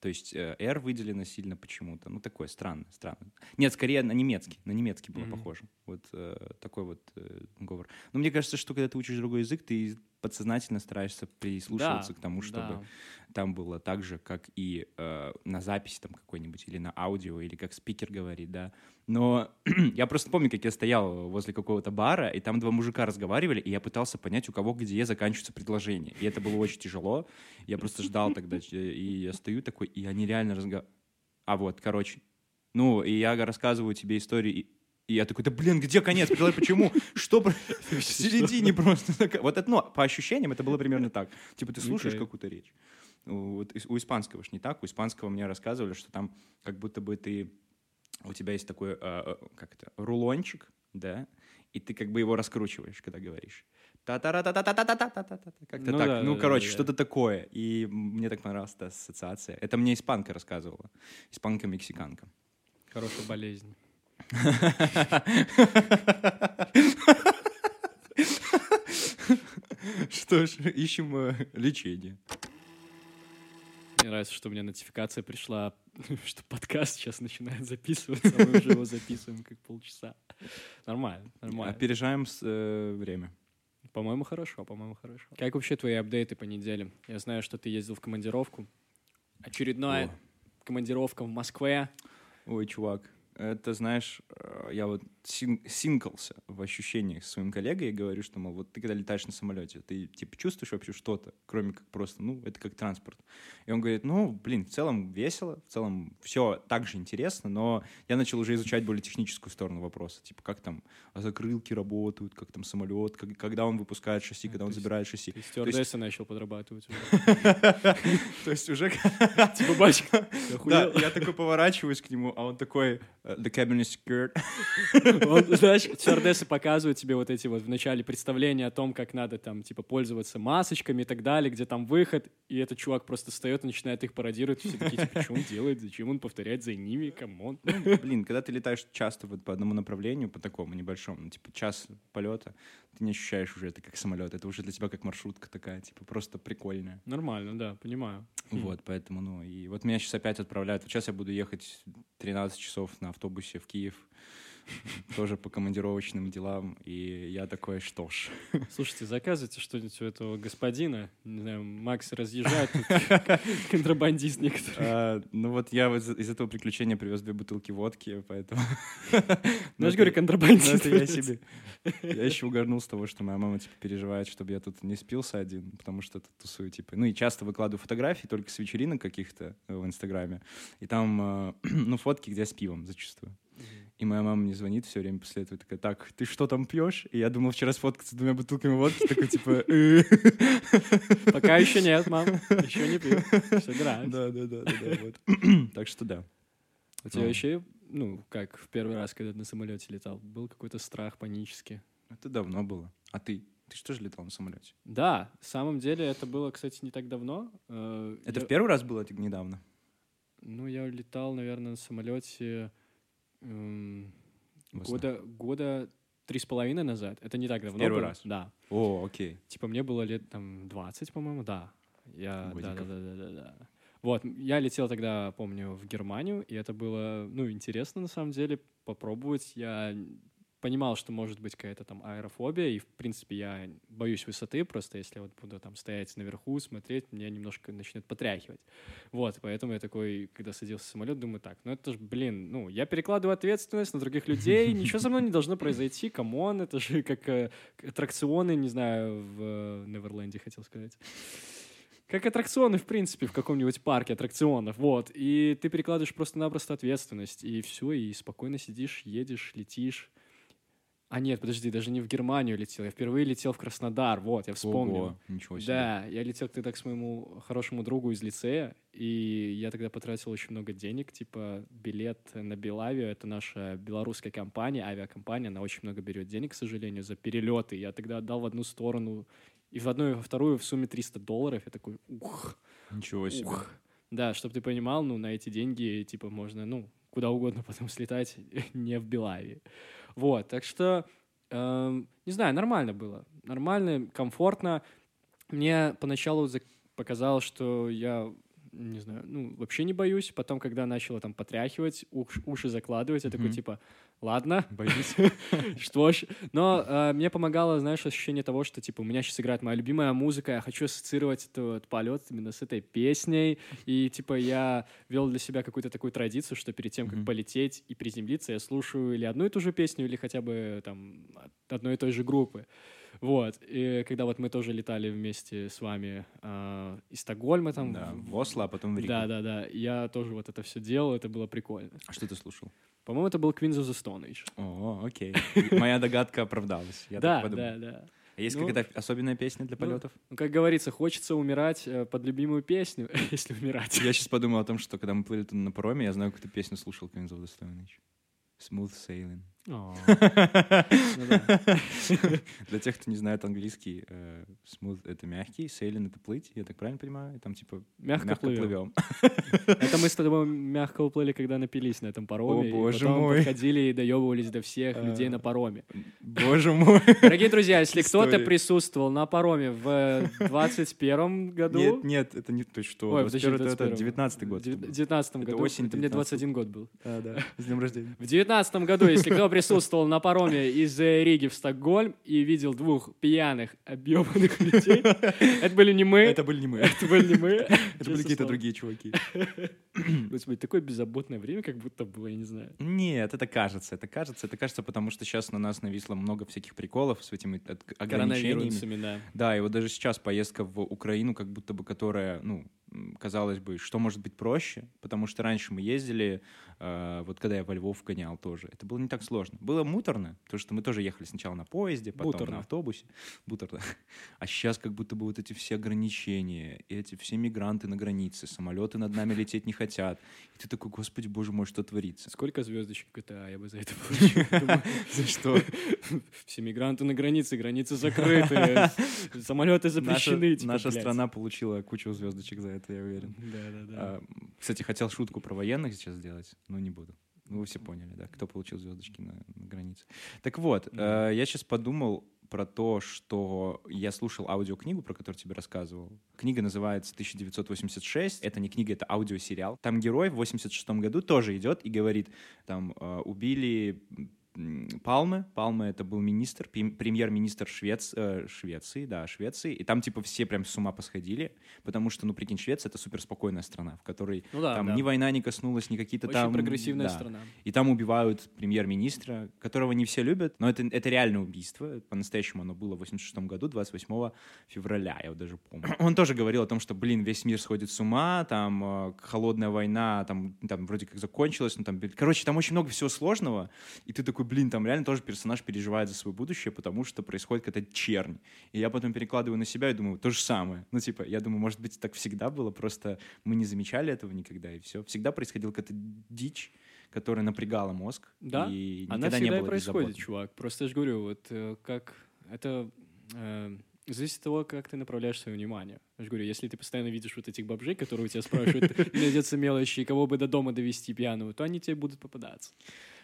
[0.00, 2.08] То есть э, R выделено сильно почему-то.
[2.08, 3.30] Ну, такое странно, странно.
[3.58, 4.58] Нет, скорее на немецкий.
[4.64, 5.68] На немецкий было похоже.
[5.84, 7.88] Вот э, такой вот э, говор.
[8.14, 12.20] Но мне кажется, что когда ты учишь другой язык, ты подсознательно стараешься прислушиваться Да, к
[12.20, 12.88] тому, чтобы да.
[13.34, 17.54] там было так же, как и э, на записи там какой-нибудь, или на аудио, или
[17.56, 18.72] как спикер говорит, да.
[19.06, 19.54] Но
[19.94, 23.70] я просто помню, как я стоял возле какого-то бара, и там два мужика разговаривали, и
[23.70, 26.14] я пытался понять, у кого где заканчивается предложение.
[26.18, 27.28] И это было очень тяжело.
[27.66, 30.94] Я просто ждал тогда, и я стою такой, и они реально разговаривают.
[31.46, 32.20] А вот, короче.
[32.74, 34.66] Ну, и я рассказываю тебе историю,
[35.06, 36.28] и, я такой, да блин, где конец?
[36.28, 36.92] Почему?
[37.14, 37.40] Что
[37.90, 39.12] в середине просто?
[39.40, 41.28] Вот это, ну, по ощущениям это было примерно так.
[41.54, 42.72] Типа ты слушаешь какую-то речь.
[43.24, 44.82] Вот у испанского ж не так.
[44.82, 47.52] У испанского мне рассказывали, что там как будто бы ты...
[48.24, 51.26] У тебя есть такой, э, э, как это, рулончик, да,
[51.72, 53.64] и ты как бы его раскручиваешь, когда говоришь.
[54.04, 56.06] та та та та та та та та та та Как-то Ну так.
[56.06, 56.72] да, ну, да, короче, да, да.
[56.72, 57.48] что-то такое.
[57.52, 59.58] И мне так понравилась эта ассоциация.
[59.60, 60.90] Это мне испанка рассказывала.
[61.32, 62.28] Испанка-мексиканка.
[62.92, 63.76] Хорошая болезнь.
[70.10, 72.16] Что ж, ищем э, лечение.
[74.00, 75.74] Мне нравится, что у меня нотификация пришла,
[76.24, 80.16] что подкаст сейчас начинает записываться, а мы уже его записываем как полчаса.
[80.86, 81.72] Нормально, нормально.
[81.72, 83.32] Опережаем с, э, время.
[83.92, 85.26] По-моему, хорошо, по-моему, хорошо.
[85.38, 86.90] Как вообще твои апдейты по неделе?
[87.06, 88.66] Я знаю, что ты ездил в командировку.
[89.40, 90.10] Очередная О.
[90.64, 91.88] командировка в Москве.
[92.46, 97.92] Ой, чувак, это, знаешь, э, я вот син- синкался в ощущениях с своим коллегой и
[97.92, 101.72] говорю, что, мол, вот ты когда летаешь на самолете, ты, типа, чувствуешь вообще что-то, кроме
[101.72, 103.18] как просто, ну, это как транспорт.
[103.66, 107.84] И он говорит, ну, блин, в целом весело, в целом все так же интересно, но
[108.08, 110.82] я начал уже изучать более техническую сторону вопроса, типа, как там
[111.14, 114.80] закрылки работают, как там самолет, как- когда он выпускает шасси, А, когда то он есть-
[114.82, 115.32] забирает шасси.
[115.32, 116.86] Ты стюардесса начал подрабатывать.
[118.44, 118.90] То есть уже...
[118.90, 119.88] Типа,
[120.54, 120.92] охуел?
[120.98, 124.32] я такой поворачиваюсь к нему, а он такой, the cabin is secured.
[125.26, 129.38] Он, знаешь, стюардессы показывают тебе вот эти вот в начале представления о том, как надо
[129.38, 133.64] там, типа, пользоваться масочками и так далее, где там выход, и этот чувак просто встает
[133.64, 134.60] и начинает их пародировать.
[134.60, 137.58] Все такие, типа, что он делает, зачем он повторяет за ними, come on.
[137.64, 141.50] Ну, блин, когда ты летаешь часто вот по одному направлению, по такому небольшому, ну, типа
[141.52, 142.54] час полета,
[142.96, 146.04] ты не ощущаешь уже это как самолет, это уже для тебя как маршрутка такая, типа
[146.04, 147.02] просто прикольная.
[147.04, 148.26] Нормально, да, понимаю.
[148.50, 148.60] Хм.
[148.60, 150.82] Вот, поэтому, ну, и вот меня сейчас опять отправляют.
[150.82, 151.82] Вот сейчас я буду ехать
[152.18, 153.94] 13 часов на автобусе в Киев,
[155.16, 158.28] тоже по командировочным делам, и я такой, что ж.
[158.70, 161.10] Слушайте, заказывайте что-нибудь у этого господина.
[161.24, 162.70] Не знаю, Макс разъезжает,
[163.70, 164.76] контрабандист некоторый.
[164.78, 168.60] А, Ну вот я из этого приключения привез две бутылки водки, поэтому...
[169.78, 170.74] Ну, я же говорю, Ну, контрабандист.
[170.74, 171.40] это я себе.
[172.02, 175.38] Я еще угорнул с того, что моя мама типа переживает, чтобы я тут не спился
[175.38, 176.96] один, потому что тут тусую типа.
[176.96, 180.42] Ну и часто выкладываю фотографии только с вечеринок каких-то в Инстаграме.
[180.80, 183.36] И там, э, ну, фотки, где с пивом зачастую.
[183.98, 187.06] И моя мама мне звонит все время после этого, такая, так, ты что там пьешь?
[187.12, 189.64] И я думал вчера сфоткаться с двумя бутылками водки, такой типа...
[189.66, 190.02] «Э».
[191.32, 192.26] Пока еще нет, мам.
[192.26, 193.18] Еще не пью.
[193.60, 194.10] Собираюсь.
[194.10, 195.20] Да, да, да, да, да, вот.
[195.74, 196.24] Так что да.
[197.04, 197.28] У тебя Ну.
[197.28, 201.80] еще, ну, как в первый раз, когда ты на самолете летал, был какой-то страх панический?
[202.10, 202.92] Это давно было.
[203.12, 203.44] А ты?
[203.68, 204.74] Ты что же летал на самолете?
[204.84, 207.50] Да, в самом деле это было, кстати, не так давно.
[207.68, 209.60] Э, Это я- в первый раз было недавно?
[210.42, 212.70] Ну, я летал, наверное, на самолете
[213.42, 214.12] эм,
[214.72, 215.90] В года, года
[216.26, 217.18] три с половиной назад.
[217.20, 218.08] Это не так давно первый было.
[218.08, 218.20] раз?
[218.24, 218.52] Да.
[218.70, 219.38] О, окей.
[219.48, 221.72] Типа мне было лет там 20, по-моему, да.
[222.14, 223.68] Я, да, да, да, да, да, да.
[224.02, 228.60] Вот, я летел тогда, помню, в Германию, и это было, ну, интересно на самом деле
[228.84, 229.52] попробовать.
[229.56, 229.96] Я
[230.66, 235.20] понимал, что может быть какая-то там аэрофобия, и, в принципе, я боюсь высоты, просто если
[235.20, 238.58] вот буду там стоять наверху, смотреть, меня немножко начнет потряхивать.
[239.12, 242.68] Вот, поэтому я такой, когда садился в самолет, думаю, так, ну это же, блин, ну,
[242.68, 246.80] я перекладываю ответственность на других людей, ничего со мной не должно произойти, come on, это
[246.80, 247.52] же как э,
[247.86, 250.98] аттракционы, не знаю, в э, Неверленде, хотел сказать.
[252.08, 255.12] Как аттракционы, в принципе, в каком-нибудь парке аттракционов, вот.
[255.14, 260.10] И ты перекладываешь просто-напросто ответственность, и все, и спокойно сидишь, едешь, летишь.
[261.16, 262.84] А нет, подожди, даже не в Германию летел.
[262.84, 264.20] Я впервые летел в Краснодар.
[264.20, 265.02] Вот, я вспомнил.
[265.02, 265.68] Ого, ничего себе.
[265.68, 270.50] Да, я летел тогда к своему хорошему другу из лицея, и я тогда потратил очень
[270.50, 276.26] много денег, типа билет на Белавию, это наша белорусская компания, авиакомпания, она очень много берет
[276.26, 277.76] денег, к сожалению, за перелеты.
[277.76, 279.26] Я тогда отдал в одну сторону,
[279.70, 281.62] и в одну, и во вторую в сумме 300 долларов.
[281.64, 282.58] Я такой, ух,
[282.90, 283.46] Ничего себе.
[283.46, 283.70] ух.
[284.10, 288.36] Да, чтобы ты понимал, ну, на эти деньги, типа, можно, ну, куда угодно потом слетать,
[288.74, 289.62] не в Белавии.
[290.16, 291.04] Вот, так что,
[291.50, 293.24] эм, не знаю, нормально было.
[293.44, 294.82] Нормально, комфортно.
[295.50, 296.60] Мне поначалу за-
[296.94, 298.30] показалось, что я,
[298.72, 300.30] не знаю, ну, вообще не боюсь.
[300.32, 303.54] Потом, когда начало там потряхивать, уш- уши закладывать, я такой, Мгм.
[303.54, 303.78] типа,
[304.20, 305.14] ладно, Боюсь.
[305.78, 306.24] что ж.
[306.52, 310.12] Но э, мне помогало, знаешь, ощущение того, что, типа, у меня сейчас играет моя любимая
[310.12, 313.58] музыка, я хочу ассоциировать этот полет именно с этой песней.
[313.84, 317.94] И, типа, я вел для себя какую-то такую традицию, что перед тем, как полететь и
[317.94, 321.26] приземлиться, я слушаю или одну и ту же песню, или хотя бы, там,
[321.68, 322.66] одной и той же группы.
[323.20, 323.58] Вот.
[323.62, 327.92] И когда вот мы тоже летали вместе с вами э, из Стокгольма, там...
[327.92, 329.08] Да, в- Осло, а потом в Ригу.
[329.08, 329.66] Да, да, да.
[329.66, 331.90] Я тоже вот это все делал, это было прикольно.
[332.06, 332.70] А что ты слушал?
[333.04, 334.44] По-моему, это был Queens of the Stone Age.
[334.56, 335.34] О, окей.
[335.72, 337.06] Моя догадка оправдалась.
[337.08, 337.64] Я да, так подумал.
[337.64, 338.06] да, да.
[338.36, 340.12] А Есть Ну, какая-то особенная песня для ну, полетов?
[340.28, 343.96] Ну, как говорится, хочется умирать э, под любимую песню, если умирать.
[343.98, 346.76] Я сейчас подумал о том, что когда мы плыли на пароме, я знаю, какую-то песню
[346.76, 347.98] слушал Queens of the Stone Age.
[348.58, 349.40] Smooth Sailing.
[352.70, 356.76] Для тех, кто не знает английский, э, smooth— это мягкий, sailing— это плыть, я так
[356.76, 357.40] правильно понимаю?
[357.40, 358.92] Там типа Мягко плывем.
[359.66, 362.70] Это мы с тобой мягко уплыли, когда напились на этом пароме.
[362.70, 363.38] О, боже мой.
[363.38, 365.02] подходили и доебывались до всех А.
[365.02, 365.84] людей на пароме.
[366.20, 367.00] Боже мой.
[367.22, 371.78] Дорогие друзья, если кто-то присутствовал на пароме в 21 году...
[371.78, 373.10] Нет, нет, это не то, что.
[373.10, 373.96] Ой, подожди, 21 это 21.
[373.96, 374.62] 19 год.
[374.62, 374.88] В это был.
[374.92, 375.62] 19 Это году.
[375.62, 376.30] осень Это мне 19.
[376.38, 376.88] 21 год был.
[377.04, 377.36] Да, да.
[377.58, 378.16] С днем рождения.
[378.18, 383.14] В девятнадцатом году, если кто присутствовал на пароме из Риги в Стокгольм и видел двух
[383.20, 385.02] пьяных, объебанных людей,
[385.62, 386.78] это были не мы, Это были не мы.
[386.78, 387.50] это были не мы.
[387.98, 389.12] Это были какие-то другие чуваки.
[390.30, 392.74] Господи, такое беззаботное время как будто было, я не знаю.
[392.78, 396.74] Нет, это кажется, это кажется, это кажется, потому что сейчас на нас нависло много всяких
[396.74, 397.62] приколов с этими
[397.98, 399.00] ограничениями.
[399.00, 399.20] Да.
[399.32, 402.66] Да, и вот даже сейчас поездка в Украину, как будто бы, которая, ну,
[403.18, 406.40] казалось бы, что может быть проще, потому что раньше мы ездили,
[406.78, 409.58] э, вот когда я во Львов гонял тоже, это было не так сложно.
[409.60, 412.54] Было муторно, потому что мы тоже ехали сначала на поезде, потом Буторно.
[412.54, 413.04] на автобусе.
[413.46, 413.80] Буторно.
[414.38, 418.98] А сейчас как будто бы вот эти все ограничения, эти все мигранты на границе, самолеты
[418.98, 420.20] над нами лететь не хотят.
[420.54, 422.30] И ты такой, господи, боже мой, что творится?
[422.30, 424.44] Сколько звездочек GTA я бы за это получил?
[425.12, 425.60] За что?
[426.46, 428.90] Все мигранты на границе, границы закрыты,
[429.40, 430.56] самолеты запрещены.
[430.56, 431.02] типа, наша блядь.
[431.02, 433.34] страна получила кучу звездочек за это, я уверен.
[433.38, 433.96] Да, да, да.
[433.98, 434.22] А,
[434.58, 437.14] Кстати, хотел шутку про военных сейчас сделать, но не буду.
[437.48, 440.04] Ну, вы все поняли, да, кто получил звездочки на, на границе.
[440.42, 441.30] Так вот, Да.
[441.30, 446.12] э, я сейчас подумал про то, что я слушал аудиокнигу, про которую тебе рассказывал.
[446.36, 448.38] Книга называется «1986».
[448.42, 449.76] Это не книга, это аудиосериал.
[449.78, 452.28] Там герой в 86 году тоже идет и говорит,
[452.66, 454.02] там, э, убили
[455.02, 455.44] Палмы.
[455.54, 459.74] Палмы— это был министр, премьер-министр Швец, э, Швеции, да, Швеции.
[459.74, 463.62] И там, типа, все прям с ума посходили, потому что, ну, прикинь, Швеция— это суперспокойная
[463.62, 464.94] страна, в которой Ну да, там да.
[464.94, 466.52] ни война не коснулась, ни какие-то Очень там...
[466.52, 467.12] прогрессивная да.
[467.12, 467.38] страна.
[467.64, 472.00] И там убивают премьер-министра, которого не все любят, но это, это реальное убийство.
[472.08, 474.30] По-настоящему оно было в 86 году, 28
[474.68, 475.94] февраля, я вот даже помню.
[475.98, 479.68] Он тоже говорил о том, что, блин, весь мир сходит с ума, там э, холодная
[479.68, 483.70] война, там, там вроде как закончилась, ну там, короче, там очень много всего сложного,
[484.06, 487.64] и ты такой, блин, там реально тоже персонаж переживает за свое будущее, потому что происходит
[487.64, 488.38] какая-то чернь.
[488.72, 490.86] И я потом перекладываю на себя и думаю, то же самое.
[490.92, 494.72] Ну, типа, я думаю, может быть, так всегда было, просто мы не замечали этого никогда,
[494.72, 495.02] и все.
[495.04, 495.94] Всегда происходила какая-то
[496.30, 496.72] дичь,
[497.10, 498.28] которая напрягала мозг.
[498.40, 500.24] Да, и Она всегда не и было происходит, беззаботно.
[500.24, 500.54] чувак.
[500.54, 502.14] Просто я же говорю, вот э, как
[502.50, 502.90] это
[503.34, 506.00] э, зависит от того, как ты направляешь свое внимание.
[506.18, 509.56] Я же говорю, если ты постоянно видишь вот этих бомжей, которые у тебя спрашивают, найдется
[509.56, 512.72] мелочи, кого бы до дома довести пьяного, то они тебе будут попадаться.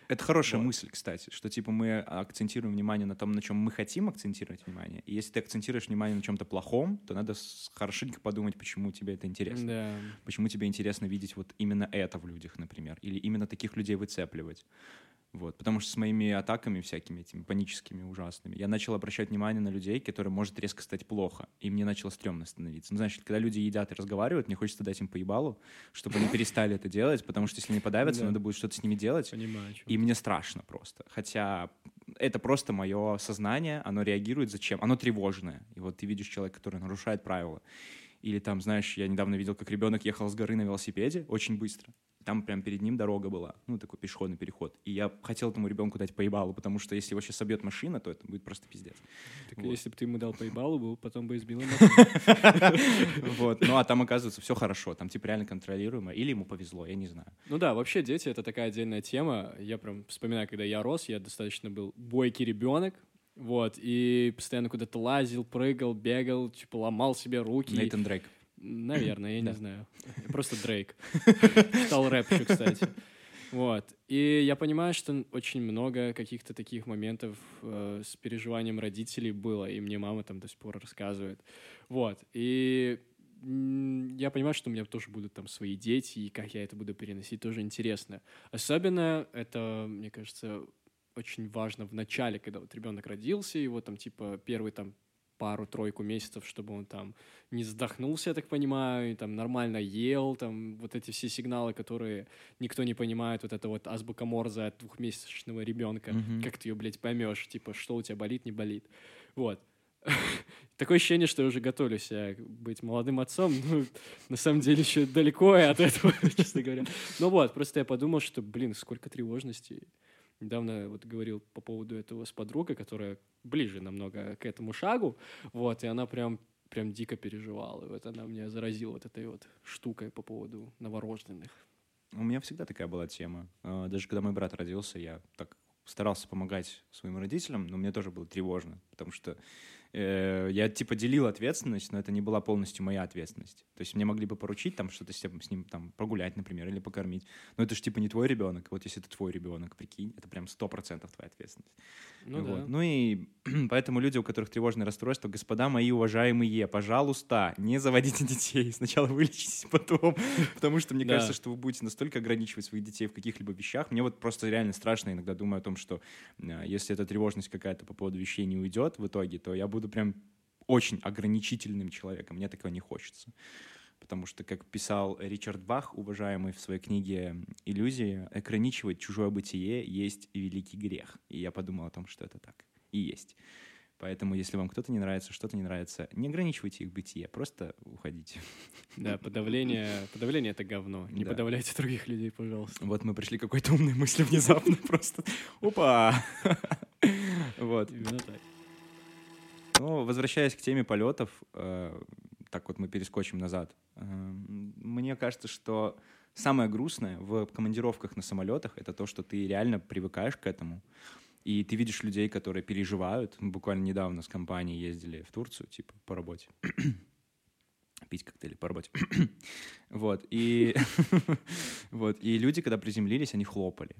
[0.09, 0.67] Это хорошая Вот.
[0.67, 5.03] мысль, кстати, что типа мы акцентируем внимание на том, на чем мы хотим акцентировать внимание.
[5.07, 7.35] И если ты акцентируешь внимание на чем-то плохом, то надо
[7.75, 9.67] хорошенько подумать, почему тебе это интересно.
[9.67, 10.01] Да.
[10.25, 14.67] Почему тебе интересно видеть вот именно это в людях, например, или именно таких людей выцепливать.
[15.33, 15.57] Вот.
[15.57, 19.99] Потому что с моими атаками всякими этими паническими, ужасными, я начал обращать внимание на людей,
[19.99, 22.93] которым может резко стать плохо, и мне начало стрёмно становиться.
[22.93, 25.59] Ну, значит, когда люди едят и разговаривают, мне хочется дать им поебалу,
[25.93, 28.27] чтобы они перестали это делать, потому что если они подавятся, Да.
[28.27, 29.75] надо будет что-то с ними делать, Понимаю.
[29.87, 31.05] и мне страшно просто.
[31.09, 31.71] Хотя
[32.19, 34.79] это просто мое сознание, оно реагирует зачем?
[34.83, 35.63] Оно тревожное.
[35.75, 37.63] И вот ты видишь человека, который нарушает правила.
[38.21, 41.93] Или там, знаешь, я недавно видел, как ребенок ехал с горы на велосипеде очень быстро.
[42.25, 44.75] Там прям перед ним дорога была, ну, такой пешеходный переход.
[44.85, 48.11] И я хотел этому ребенку дать поебалу, потому что если его сейчас собьет машина, то
[48.11, 48.97] это будет просто пиздец.
[49.51, 49.71] Так Вот.
[49.71, 51.63] если бы ты ему дал поебалу, потом бы избил.
[53.39, 53.61] Вот.
[53.61, 56.13] Ну, а там, оказывается, все хорошо, там, типа, реально контролируемо.
[56.13, 57.29] Или ему повезло, я не знаю.
[57.49, 59.55] Ну да, вообще дети— это такая отдельная тема.
[59.59, 62.95] Я прям вспоминаю, когда я рос, я достаточно был бойкий ребенок,
[63.35, 67.75] вот, и постоянно куда-то лазил, прыгал, бегал, типа ломал себе руки.
[67.75, 68.25] Нейтан Дрейк.
[68.63, 69.87] Наверное, я не знаю.
[70.29, 70.95] Просто Дрейк.
[71.85, 72.89] Читал рэп еще, кстати.
[73.51, 73.85] Вот.
[74.09, 79.79] И я понимаю, что очень много каких-то таких моментов э, с переживанием родителей было, и
[79.81, 81.39] мне мама там до сих пор рассказывает.
[81.91, 82.19] Вот.
[82.33, 82.99] И
[83.43, 86.95] я понимаю, что у меня тоже будут там свои дети, и как я это буду
[86.95, 88.23] переносить, тоже интересно.
[88.53, 90.63] Особенно это, мне кажется,
[91.17, 94.95] очень важно в начале, когда вот ребенок родился, его там типа первый там
[95.43, 97.15] пару-тройку месяцев, чтобы он там
[97.51, 102.27] не задохнулся, я так понимаю, и там нормально ел, там вот эти все сигналы, которые
[102.61, 106.43] никто не понимает, вот это вот азбука Морзе от двухмесячного ребенка, Мгм.
[106.43, 108.85] как ты ее, блядь, поймешь, типа, что у тебя болит, не болит.
[109.35, 109.59] Вот.
[110.77, 113.53] Такое ощущение, что я уже готовлюсь быть молодым отцом.
[113.71, 113.85] Ну,
[114.29, 116.85] на самом деле, еще далеко от этого, честно говоря.
[117.19, 119.83] Ну вот, просто я подумал, что, блин, сколько тревожностей.
[120.43, 125.17] Недавно вот говорил по поводу этого с подругой, которая ближе намного к этому шагу,
[125.53, 127.87] вот, и она прям прям дико переживала.
[127.87, 131.51] Вот она меня заразила вот этой вот штукой по поводу новорожденных.
[132.15, 133.47] У меня всегда такая была тема.
[133.63, 138.11] А, Даже когда мой брат родился, я так старался помогать своим родителям, но мне тоже
[138.11, 139.37] было тревожно, потому что
[139.95, 143.67] я типа делил ответственность, но это не была полностью моя ответственность.
[143.75, 147.27] То есть мне могли бы поручить там что-то с ним, там прогулять, например, или покормить.
[147.57, 148.69] Но это же типа не твой ребенок.
[148.71, 151.75] Вот если это твой ребенок, прикинь, это прям сто процентов твоя ответственность.
[152.25, 152.61] Ну Вот.
[152.61, 152.67] да.
[152.69, 153.29] Ну и
[153.69, 158.73] поэтому люди, у которых тревожное расстройство, господа мои уважаемые, пожалуйста, не заводите детей.
[158.73, 160.17] Сначала вылечитесь, потом.
[160.55, 161.15] Потому что мне Да.
[161.15, 163.91] кажется, что вы будете настолько ограничивать своих детей в каких-либо вещах.
[163.91, 166.01] Мне вот просто реально страшно иногда думаю о том, что
[166.39, 169.82] э, если эта тревожность какая-то по поводу вещей не уйдет в итоге, то я буду
[169.89, 170.15] прям
[170.67, 172.37] очень ограничительным человеком.
[172.37, 173.33] Мне такого не хочется.
[173.99, 180.29] Потому что, как писал Ричард Бах, уважаемый в своей книге «Иллюзии», ограничивать чужое бытие есть
[180.35, 181.19] великий грех.
[181.29, 183.37] И я подумал о том, что это так и есть.
[183.99, 188.41] Поэтому, если вам кто-то не нравится, что-то не нравится, не ограничивайте их бытие, просто уходите.
[188.97, 191.09] Да, подавление, подавление это говно.
[191.09, 191.31] Не Да.
[191.31, 192.85] подавляйте других людей, пожалуйста.
[192.85, 195.23] Вот мы пришли к какой-то умной мысли внезапно просто.
[195.61, 196.25] Опа!
[197.59, 197.91] Вот.
[197.91, 198.41] Именно так.
[199.83, 202.01] Ну, возвращаясь к теме полетов, э,
[202.51, 203.75] так вот мы перескочим назад.
[203.97, 205.99] Э, мне кажется, что
[206.35, 210.81] самое грустное в командировках на самолетах это то, что ты реально привыкаешь к этому.
[211.43, 213.35] И ты видишь людей, которые переживают.
[213.41, 216.47] Мы буквально недавно с компанией ездили в Турцию, типа, по работе.
[218.09, 218.89] Пить коктейли по работе.
[219.91, 220.25] вот.
[220.31, 220.77] И,
[221.91, 222.19] вот.
[222.23, 223.97] И люди, когда приземлились, они хлопали.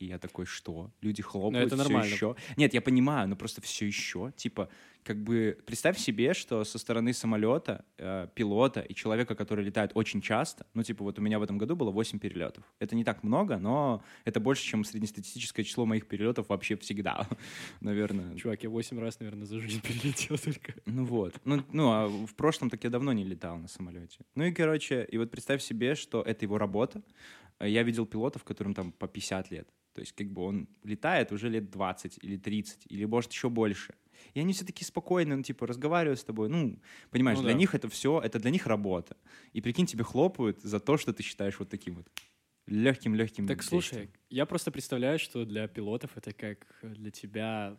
[0.00, 0.90] И я такой, что?
[1.02, 2.12] Люди хлопают это всё нормально.
[2.12, 2.34] еще?
[2.56, 4.32] Нет, я понимаю, но просто все еще.
[4.34, 4.70] Типа,
[5.04, 10.22] как бы представь себе, что со стороны самолета, э, пилота и человека, который летает очень
[10.22, 12.64] часто, ну, типа, вот у меня в этом году было 8 перелетов.
[12.78, 17.26] Это не так много, но это больше, чем среднестатистическое число моих перелетов вообще всегда,
[17.80, 18.34] наверное.
[18.36, 20.74] Чувак, я восемь раз, наверное, за жизнь перелетел только.
[20.86, 21.34] Ну вот.
[21.44, 24.18] Ну, ну, а в прошлом так я давно не летал на самолете.
[24.34, 27.02] Ну и, короче, и вот представь себе, что это его работа.
[27.60, 29.68] Э, Я видел пилотов, которым там по 50 лет.
[29.92, 33.94] То есть как бы он летает уже лет 20 или 30, или может еще больше.
[34.34, 36.48] И они все таки спокойно, ну, типа, разговаривают с тобой.
[36.48, 36.78] Ну,
[37.10, 37.58] понимаешь, Ну для да.
[37.58, 39.16] них это все, это для них работа.
[39.54, 42.08] И прикинь, тебе хлопают за то, что ты считаешь вот таким вот
[42.66, 47.78] легким-легким Так слушай, я просто представляю, что для пилотов это как для тебя,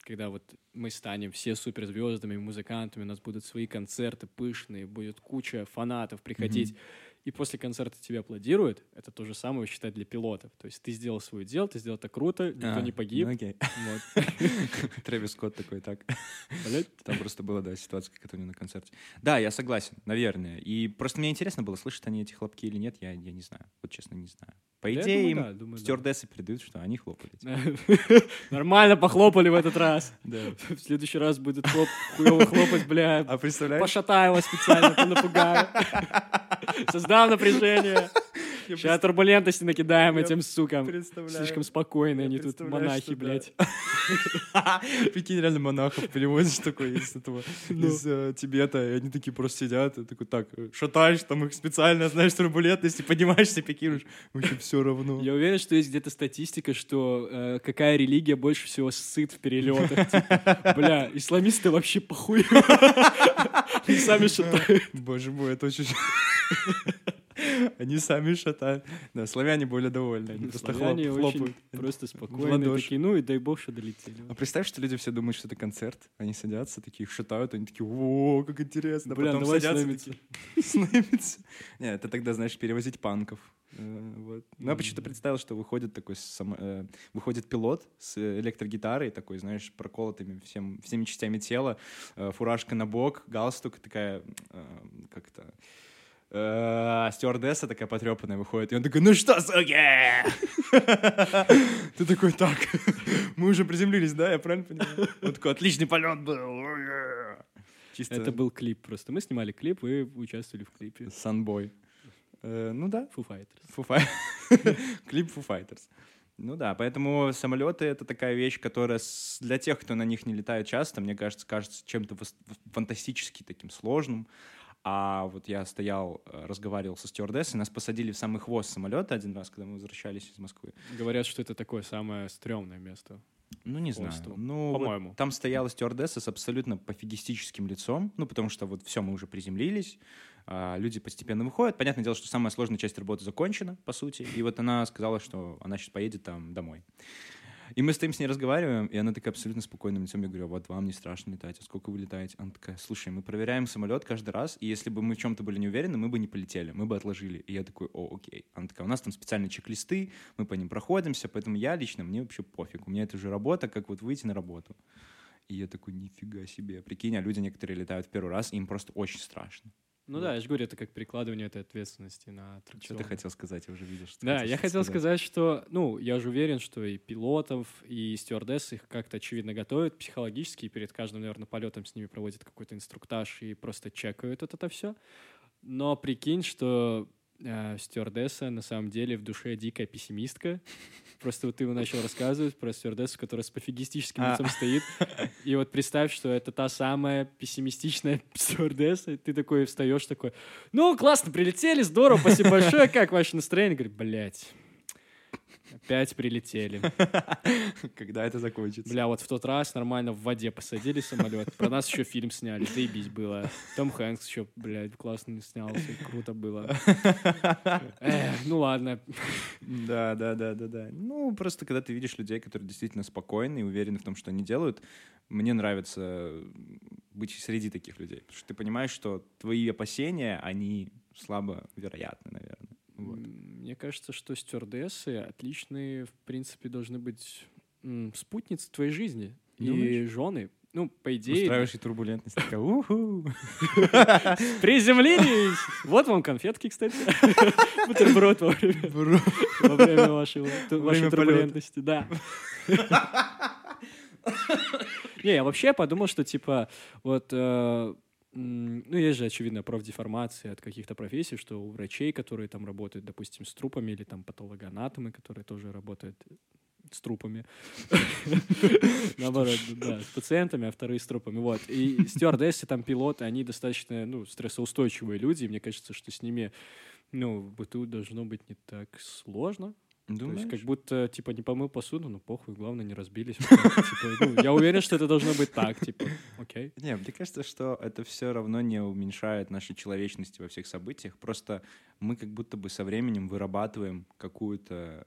[0.00, 5.64] когда вот мы станем все суперзвездами, музыкантами, у нас будут свои концерты пышные, будет куча
[5.64, 6.76] фанатов приходить,
[7.24, 10.50] и после концерта тебе аплодируют, это то же самое считать для пилотов.
[10.58, 13.28] То есть ты сделал свое дело, ты сделал это круто, никто не погиб.
[13.28, 13.56] Ну, окей.
[13.60, 14.24] Вот.
[15.04, 16.04] Трэвис Скотт такой, так.
[16.66, 16.94] Блядь.
[17.04, 18.92] Там просто была, да, ситуация, как это у него на концерте.
[19.22, 20.58] Да, я согласен, наверное.
[20.58, 23.64] И просто мне интересно было, слышат они эти хлопки или нет, я, я не знаю.
[23.82, 24.54] Вот честно, не знаю.
[24.82, 25.82] По Я идее, думаю, им да, думаю, да.
[25.84, 27.30] стюардессы передают, что они хлопали.
[28.50, 30.12] Нормально похлопали в этот раз.
[30.24, 30.38] Да.
[30.70, 31.66] В следующий раз будет
[32.16, 33.24] хуёво хлопать, бля.
[33.28, 33.80] А представляешь?
[33.80, 35.68] Пошатаю вас специально, понапугаю.
[37.12, 38.08] Создам напряжение.
[38.76, 40.88] Сейчас турбулентности накидаем этим сукам.
[41.28, 43.52] Слишком спокойные они тут, монахи, блядь.
[45.12, 47.86] Прикинь, реально монахов перевозишь такой из этого, Ну.
[47.86, 51.54] из э, Тибета, и они такие просто сидят, и такой, так, э, шатаешь там их
[51.54, 55.20] специально, знаешь, турбулентности, поднимаешься, пикируешь, вообще все равно.
[55.22, 60.10] Я уверен, что есть где-то статистика, что э, какая религия больше всего сыт в перелетах.
[60.10, 62.44] Типа, Бля, исламисты вообще похуй.
[63.86, 64.82] Они сами считают.
[64.92, 65.86] Боже мой, это очень...
[67.78, 68.84] Они сами шатают.
[69.14, 70.30] Да, славяне более довольны.
[70.32, 71.56] Они просто Славяне хлоп- хлопают.
[71.72, 72.82] просто ладоши.
[72.82, 74.16] такие, ну и дай бог, что долетели.
[74.28, 76.10] А представь, что люди все думают, что это концерт.
[76.18, 79.14] Они садятся, такие шатают, они такие, о, как интересно.
[79.14, 80.10] Бля, Потом давай садятся, слэмиться.
[80.10, 81.40] такие, слэмиться.
[81.78, 83.38] Не, это тогда, знаешь, перевозить панков.
[83.78, 84.44] Э, Вот.
[84.58, 89.72] Ну, я почему-то представил, что выходит такой само- э, выходит пилот с электрогитарой, такой, знаешь,
[89.72, 91.76] проколотыми всем, всеми частями тела,
[92.16, 94.64] э, фуражка на бок, галстук, такая, э,
[95.10, 95.50] как это, э,
[96.32, 99.76] стюардесса такая потрепанная выходит, и он такой, ну что, суки?
[101.98, 102.56] Ты такой, так,
[103.36, 105.08] мы уже приземлились, да, я правильно понимаю?
[105.22, 106.38] Он такой, отличный полет был.
[107.92, 109.12] Чисто Это был клип просто.
[109.12, 111.04] Мы снимали клип, вы участвовали в клипе.
[111.04, 111.70] Sunboy.
[112.42, 113.46] Э, Ну да, Foo Fighters.
[113.76, 114.02] Foo
[115.06, 115.82] клип Foo Fighters.
[116.38, 119.00] Ну да, поэтому самолеты— это такая вещь, которая
[119.40, 122.16] для тех, кто на них не летает часто, мне кажется, кажется чем-то
[122.72, 124.26] фантастически таким сложным.
[124.84, 129.36] А вот я стоял, э, разговаривал со стюардессой, нас посадили в самый хвост самолета один
[129.36, 130.72] раз, когда мы возвращались из Москвы.
[130.98, 133.20] Говорят, что это такое самое стрёмное место.
[133.64, 134.10] Ну, не знаю.
[134.10, 134.34] Хвосту.
[134.36, 135.14] Ну, вот По-моему.
[135.14, 139.98] там стояла стюардесса с абсолютно пофигистическим лицом, ну, потому что вот все, мы уже приземлились,
[140.46, 141.78] а, люди постепенно выходят.
[141.78, 145.58] Понятное дело, что самая сложная часть работы закончена, по сути, и вот она сказала, что
[145.60, 146.82] она сейчас поедет там домой.
[147.74, 150.22] И мы стоим с ней разговариваем, и она такая абсолютно спокойным лицом.
[150.22, 152.34] Я говорю, «А вот вам не страшно летать, а сколько вы летаете?
[152.38, 155.58] Она такая, слушай, мы проверяем самолет каждый раз, и если бы мы в чем-то были
[155.58, 157.38] не уверены, мы бы не полетели, мы бы отложили.
[157.38, 158.44] И я такой, о, окей.
[158.54, 162.20] Она такая, у нас там специальные чек-листы, мы по ним проходимся, поэтому я лично, мне
[162.20, 162.86] вообще пофиг.
[162.86, 164.76] У меня это уже работа, как вот выйти на работу.
[165.48, 166.82] И я такой, нифига себе.
[166.82, 169.70] Прикинь, а люди некоторые летают в первый раз, им просто очень страшно.
[170.12, 172.98] Ну да, я же говорю, это как перекладывание этой ответственности на Что аттракцион.
[172.98, 173.64] ты хотел сказать?
[173.66, 176.98] Я уже видел, что Да, я хотел сказать, что, ну, я же уверен, что и
[176.98, 182.06] пилотов, и стюардесс их как-то, очевидно, готовят психологически, и перед каждым, наверное, полетом с ними
[182.06, 184.94] проводят какой-то инструктаж и просто чекают вот это все.
[185.62, 187.08] Но прикинь, что
[187.44, 190.60] э, стюардесса на самом деле в душе дикая пессимистка.
[191.20, 194.32] Просто вот ты ему начал рассказывать про стюардессу, которая с пофигистическим А.
[194.32, 194.82] лицом стоит.
[195.44, 200.32] И вот представь, что это та самая пессимистичная стюардесса, ты такой встаешь такой,
[200.72, 203.76] ну, классно, прилетели, здорово, спасибо большое, как ваше настроение?
[203.76, 204.52] Говорит, блядь,
[205.72, 206.80] опять прилетели.
[207.94, 208.92] Когда это закончится?
[208.92, 212.64] Бля, вот в тот раз нормально в воде посадили самолет, про нас еще фильм сняли,
[212.64, 213.50] заебись было.
[213.76, 215.80] Том Хэнкс еще, блядь, классно снялся,
[216.10, 216.66] круто было.
[218.00, 219.00] Эх, ну ладно.
[219.60, 220.88] Да, да, да, да, да.
[220.92, 224.44] Ну, просто когда ты видишь людей, которые действительно спокойны и уверены в том, что они
[224.44, 224.82] делают,
[225.28, 226.32] мне нравится
[227.12, 228.20] быть среди таких людей.
[228.20, 232.71] Потому что ты понимаешь, что твои опасения, они слабо вероятны, наверное.
[233.04, 233.18] Вот.
[233.18, 237.46] Мне кажется, что стюардессы отличные, в принципе, должны быть
[238.14, 239.34] спутницы твоей жизни.
[239.58, 240.10] И Думаешь?
[240.10, 240.50] жены.
[240.72, 242.34] Ну, по идее, Устраиваешь и турбулентность.
[242.34, 243.24] Такая, уху.
[244.62, 245.58] приземлились.
[245.84, 246.96] Вот вам конфетки, кстати.
[247.86, 248.88] Бутерброд во время,
[250.08, 251.10] во вашей полета.
[251.10, 251.80] турбулентности.
[251.80, 252.08] Да.
[255.22, 256.68] Не, я вообще подумал, что, типа,
[257.02, 257.28] вот...
[257.32, 257.94] э,
[258.34, 263.44] Ну, есть же, очевидно, профдеформация от каких-то профессий, что у врачей, которые там работают, допустим,
[263.44, 266.16] с трупами, или там патологоанатомы, которые тоже работают
[266.90, 267.44] с трупами.
[269.18, 271.38] Наоборот, да, с пациентами, а вторые с трупами.
[271.38, 271.60] Вот.
[271.68, 276.52] И стюардессы, там пилоты, они достаточно, ну, стрессоустойчивые люди, и мне кажется, что с ними,
[277.12, 279.74] ну, в быту должно быть не так сложно.
[280.06, 280.40] То Думаешь?
[280.40, 283.36] есть как будто, типа, не помыл посуду, ну, похуй, главное, не разбились.
[283.36, 286.06] Типа, ну, Я уверен, что это должно быть так, типа,
[286.38, 286.72] окей.
[286.76, 291.16] Не, мне кажется, что это все равно не уменьшает нашей человечности во всех событиях.
[291.18, 291.62] Просто
[292.00, 295.06] мы как будто бы со временем вырабатываем какую-то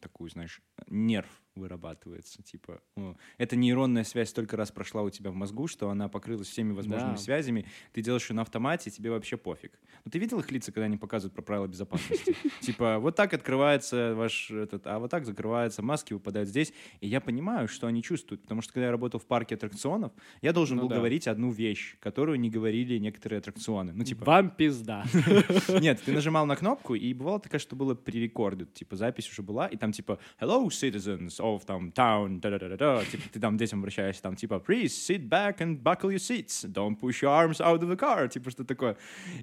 [0.00, 2.42] такую, знаешь, нерв вырабатывается.
[2.42, 6.48] Типа, ну, эта нейронная связь столько раз прошла у тебя в мозгу, что она покрылась
[6.48, 7.66] всеми возможными связями.
[7.92, 9.78] Ты делаешь ее на автомате, тебе вообще пофиг.
[10.04, 12.36] Ну, ты видел их лица, когда они показывают про правила безопасности?
[12.60, 16.72] Типа, вот так открывается ваш этот, а вот так закрывается, маски выпадают здесь.
[17.00, 20.52] И я понимаю, что они чувствуют, потому что когда я работал в парке аттракционов, я
[20.52, 23.92] должен Ну был говорить одну вещь, которую не говорили некоторые аттракционы.
[23.94, 25.04] Ну, типа, Вам пизда.
[25.80, 29.66] нет, ты нажимал на кнопку, и бывало такое, что было пререкордед, типа запись уже была,
[29.66, 34.36] и там типа «Hello, citizens of там town», да-да-да-да, типа ты там детям обращаешься, там
[34.36, 37.98] типа «Please sit back and buckle your seats, don't push your arms out of the
[37.98, 38.96] car», типа что такое.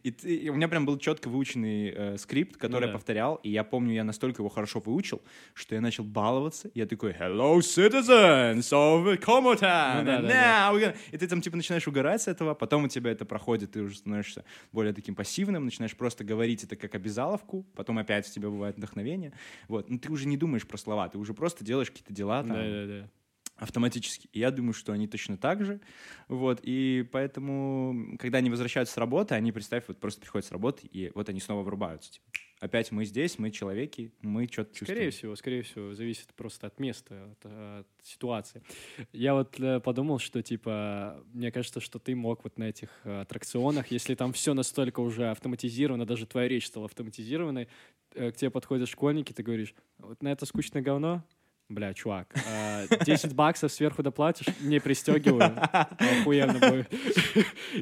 [0.04, 2.94] И, ты- и у меня прям был четко выученный э, скрипт, который Ну я да.
[2.94, 5.22] повторял, и я помню, я настолько его хорошо выучил,
[5.54, 10.30] что я начал баловаться, я такой «Hello, citizens of Comotan, Ну да, да, да.
[10.30, 13.26] now we're gonna-» И ты там типа начинаешь угорать с этого, потом у тебя это
[13.26, 18.30] проходит, ты уже становишься более таким пассивным, начинаешь просто говорить это как обязаловку, потом опять
[18.30, 19.34] у тебя бывает вдохновение.
[19.68, 19.90] Вот.
[19.90, 22.54] Но ты уже не думаешь про слова, ты уже просто делаешь какие-то дела там.
[22.54, 23.10] Да-да-да.
[23.56, 24.28] Автоматически.
[24.34, 25.80] И я думаю, что они точно так же.
[26.28, 30.88] Вот, и поэтому, когда они возвращаются с работы, они, представь, вот просто приходят с работы,
[30.88, 32.12] и вот они снова врубаются.
[32.12, 32.26] Типа,
[32.62, 34.98] опять мы здесь, мы человеки, мы что-то чувствуем.
[34.98, 38.64] Скорее всего, скорее всего, зависит просто от места, от, от ситуации.
[39.12, 43.22] Я вот э, подумал, что типа, мне кажется, что ты мог вот на этих э,
[43.22, 47.68] аттракционах, если там все настолько уже автоматизировано, даже твоя речь стала автоматизированной,
[48.14, 51.24] э, к тебе подходят школьники, ты говоришь, вот на это скучное говно,
[51.72, 55.58] Бля, чувак, э, 10 баксов сверху доплатишь, не пристегиваю,
[56.20, 56.94] охуенно будет.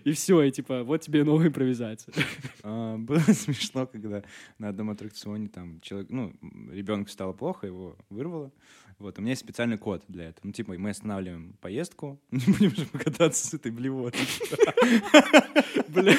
[0.06, 2.14] И все, и типа, вот тебе новая импровизация.
[2.62, 4.22] А, Было смешно, когда
[4.60, 6.34] на одном аттракционе там человек, ну,
[6.72, 8.52] ребенку стало плохо, его вырвало.
[9.00, 10.48] Вот, у меня есть специальный код для этого.
[10.48, 14.20] Ну, типа, мы останавливаем поездку, не будем же покататься с этой блевотой.
[15.88, 16.14] Бля,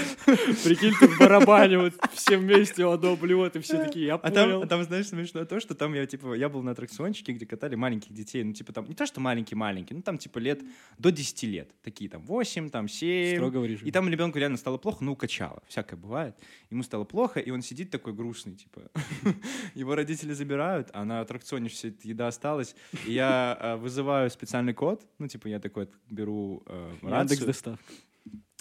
[0.65, 4.49] прикинь, ты в барабане вот все вместе одно блюдо, и все такие, я А там,
[4.49, 4.63] понял.
[4.63, 7.75] а там, знаешь, смешно то, что там я, типа, я был на аттракциончике, где катали
[7.77, 10.61] маленьких детей, ну, типа, там, не то, что маленькие-маленькие, ну, там, типа, лет
[10.99, 13.37] до 10 лет, такие, там, 8, там, 7.
[13.37, 13.89] Строго в режиме.
[13.89, 16.35] И там ребенку реально стало плохо, ну, укачало, всякое бывает.
[16.71, 18.83] Ему стало плохо, и он сидит такой грустный, типа,
[19.75, 22.70] его родители забирают, а на аттракционе вся эта еда осталась,
[23.07, 27.85] и я э, вызываю специальный код, ну, типа, я такой беру э, Яндекс доставка.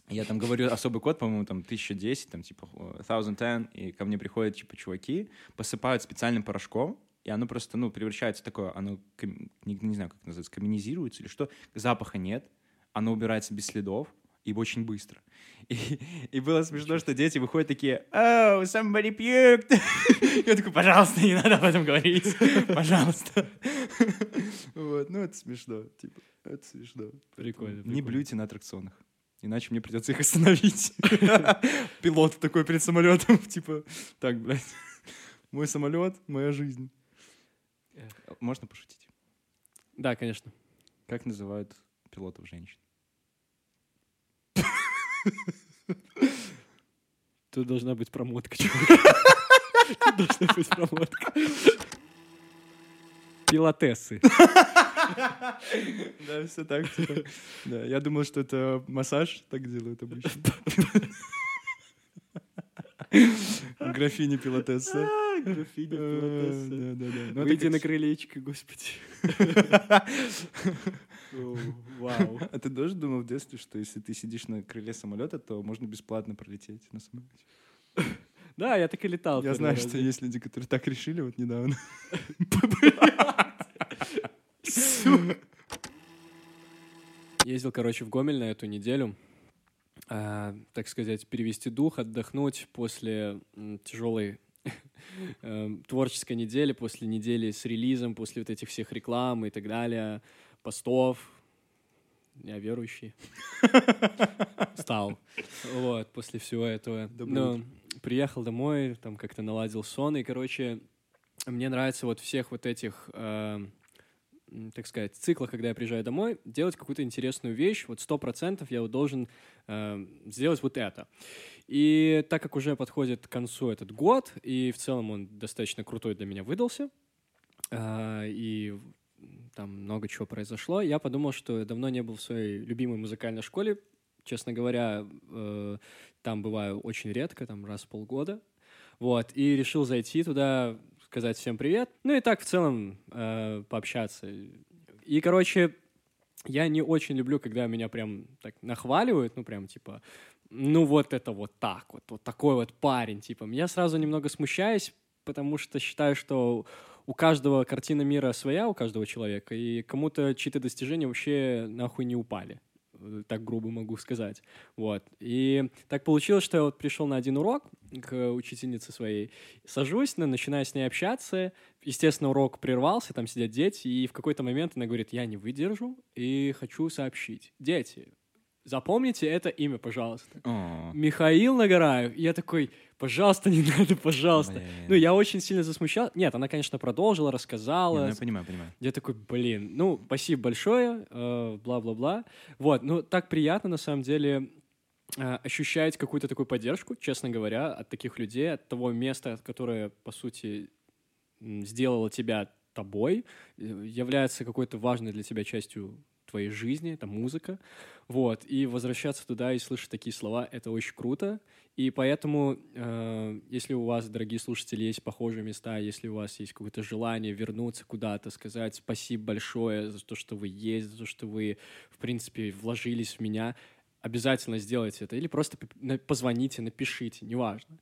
[0.09, 4.17] я там говорю особый код, по-моему, там 1010, там типа э, 1010, и ко мне
[4.17, 8.99] приходят типа чуваки, посыпают специальным порошком, и оно просто, ну, превращается в такое, оно,
[9.65, 12.49] не, не знаю, как называется, каменизируется или что, запаха нет,
[12.93, 14.07] оно убирается без следов
[14.49, 15.21] и очень быстро.
[15.67, 15.99] И,
[16.31, 19.79] и было смешно, что дети выходят такие, oh, somebody puked.
[20.47, 22.35] Я такой, пожалуйста, не надо об этом говорить,
[22.67, 23.47] пожалуйста.
[24.75, 27.11] Вот, ну это смешно, типа, это смешно.
[27.35, 28.93] Прикольно, Не блюйте на аттракционах.
[29.41, 30.93] Иначе мне придется их остановить.
[32.01, 33.83] Пилот такой перед самолетом, типа,
[34.19, 34.65] так, блядь,
[35.51, 36.89] мой самолет, моя жизнь.
[38.41, 39.07] Можно пошутить?
[39.95, 40.51] Да, конечно.
[41.07, 41.73] Как называют
[42.11, 42.77] пилотов женщин?
[47.51, 48.87] Тут должна быть промотка, чувак.
[50.17, 51.33] Тут должна быть промотка.
[53.49, 54.21] Пилотессы.
[56.27, 56.93] Да, все так.
[56.95, 57.23] типа.
[57.65, 60.41] Да, я думал, что это массаж, так делают обычно.
[63.79, 65.09] Графиня пилотесса.
[65.43, 67.31] Графиня Э, Да, да, да.
[67.33, 68.91] Ну, Выйди на крылечко, господи.
[71.31, 72.39] Вау.
[72.51, 75.85] А ты тоже думал в детстве, что если ты сидишь на крыле самолета, то можно
[75.85, 77.45] бесплатно пролететь на самолете?
[78.57, 79.43] Да, я так и летал.
[79.43, 79.87] Я знаю, раз.
[79.87, 81.75] что есть люди, которые так решили вот недавно.
[87.45, 89.15] Ездил, короче, в Гомель на эту неделю.
[90.09, 93.39] а, так сказать, перевести дух, отдохнуть после
[93.83, 94.39] тяжелой
[95.41, 100.21] эм, творческой недели, после недели с релизом, после вот этих всех реклам и так далее,
[100.61, 101.17] постов.
[102.43, 103.13] Я верующий.
[104.75, 105.17] Стал.
[105.73, 107.09] Вот, после всего этого.
[107.17, 107.63] Ну,
[108.01, 110.79] приехал домой, там как-то наладил сон, и, короче,
[111.45, 113.71] мне нравится вот всех вот этих, м,
[114.73, 118.81] так сказать, циклах, когда я приезжаю домой, делать какую-то интересную вещь, вот сто процентов я
[118.81, 119.27] вот должен
[119.67, 121.07] эм, сделать вот это.
[121.67, 126.15] И так как уже подходит к концу этот год, и в целом он достаточно крутой
[126.15, 126.89] для меня выдался,
[127.71, 128.79] а, и
[129.59, 133.77] там много чего произошло, я подумал, что давно не был в своей любимой музыкальной школе.
[134.23, 135.77] Честно говоря, э,
[136.21, 138.39] там бываю очень редко, там раз в полгода.
[138.99, 141.89] Вот, и решил зайти туда, сказать всем привет.
[142.05, 144.27] Ну и так в целом э, пообщаться.
[145.03, 145.75] И, короче,
[146.45, 150.01] я не очень люблю, когда меня прям так нахваливают, ну прям типа,
[150.49, 153.43] ну вот это вот так вот, вот такой вот парень, типа.
[153.43, 154.93] Я сразу немного смущаюсь,
[155.25, 156.65] потому что считаю, что
[157.09, 162.15] у каждого картина мира своя, у каждого человека, и кому-то чьи-то достижения вообще нахуй не
[162.15, 162.61] упали.
[162.99, 164.43] Э, Так грубо могу сказать.
[164.77, 165.03] Вот.
[165.19, 167.63] И так получилось, что я вот пришел на один урок
[168.03, 169.31] к учительнице своей,
[169.65, 171.51] сажусь, начинаю с ней общаться.
[171.81, 175.97] Естественно, урок прервался, там сидят дети, и в какой-то момент она говорит, я не выдержу
[176.13, 177.53] и хочу сообщить.
[177.57, 178.13] Дети,
[178.63, 180.41] запомните это имя, пожалуйста.
[180.43, 182.15] О, Михаил Нагораев.
[182.15, 184.53] И я такой, пожалуйста, не надо, пожалуйста.
[184.53, 184.65] блин.
[184.89, 186.11] Ну, я очень сильно засмущал.
[186.15, 188.01] Нет, она, конечно, продолжила, Не, рассказала.
[188.01, 188.71] ну, я понимаю, понимаю.
[188.79, 192.25] Я такой, блин, ну, спасибо большое, э, бла-бла-бла.
[192.57, 194.49] Вот, ну, так приятно, на самом деле,
[195.17, 200.11] э, ощущать какую-то такую поддержку, честно говоря, от таких людей, от того места, которое, по
[200.11, 200.69] сути,
[201.41, 203.25] сделало тебя тобой,
[203.57, 205.97] э, является какой-то важной для тебя частью
[206.29, 207.59] твоей жизни, это музыка.
[208.07, 211.39] Вот, и возвращаться туда и слышать такие слова, это очень круто.
[211.75, 216.51] И поэтому, э, если у вас, дорогие слушатели, есть похожие места, если у вас есть
[216.51, 221.25] какое-то желание вернуться куда-то, сказать спасибо большое за то, что вы есть, за то, что
[221.25, 221.57] вы,
[221.89, 223.55] в принципе, вложились в меня,
[224.01, 225.15] обязательно сделайте это.
[225.15, 225.57] Или просто
[226.05, 227.77] позвоните, напишите, неважно.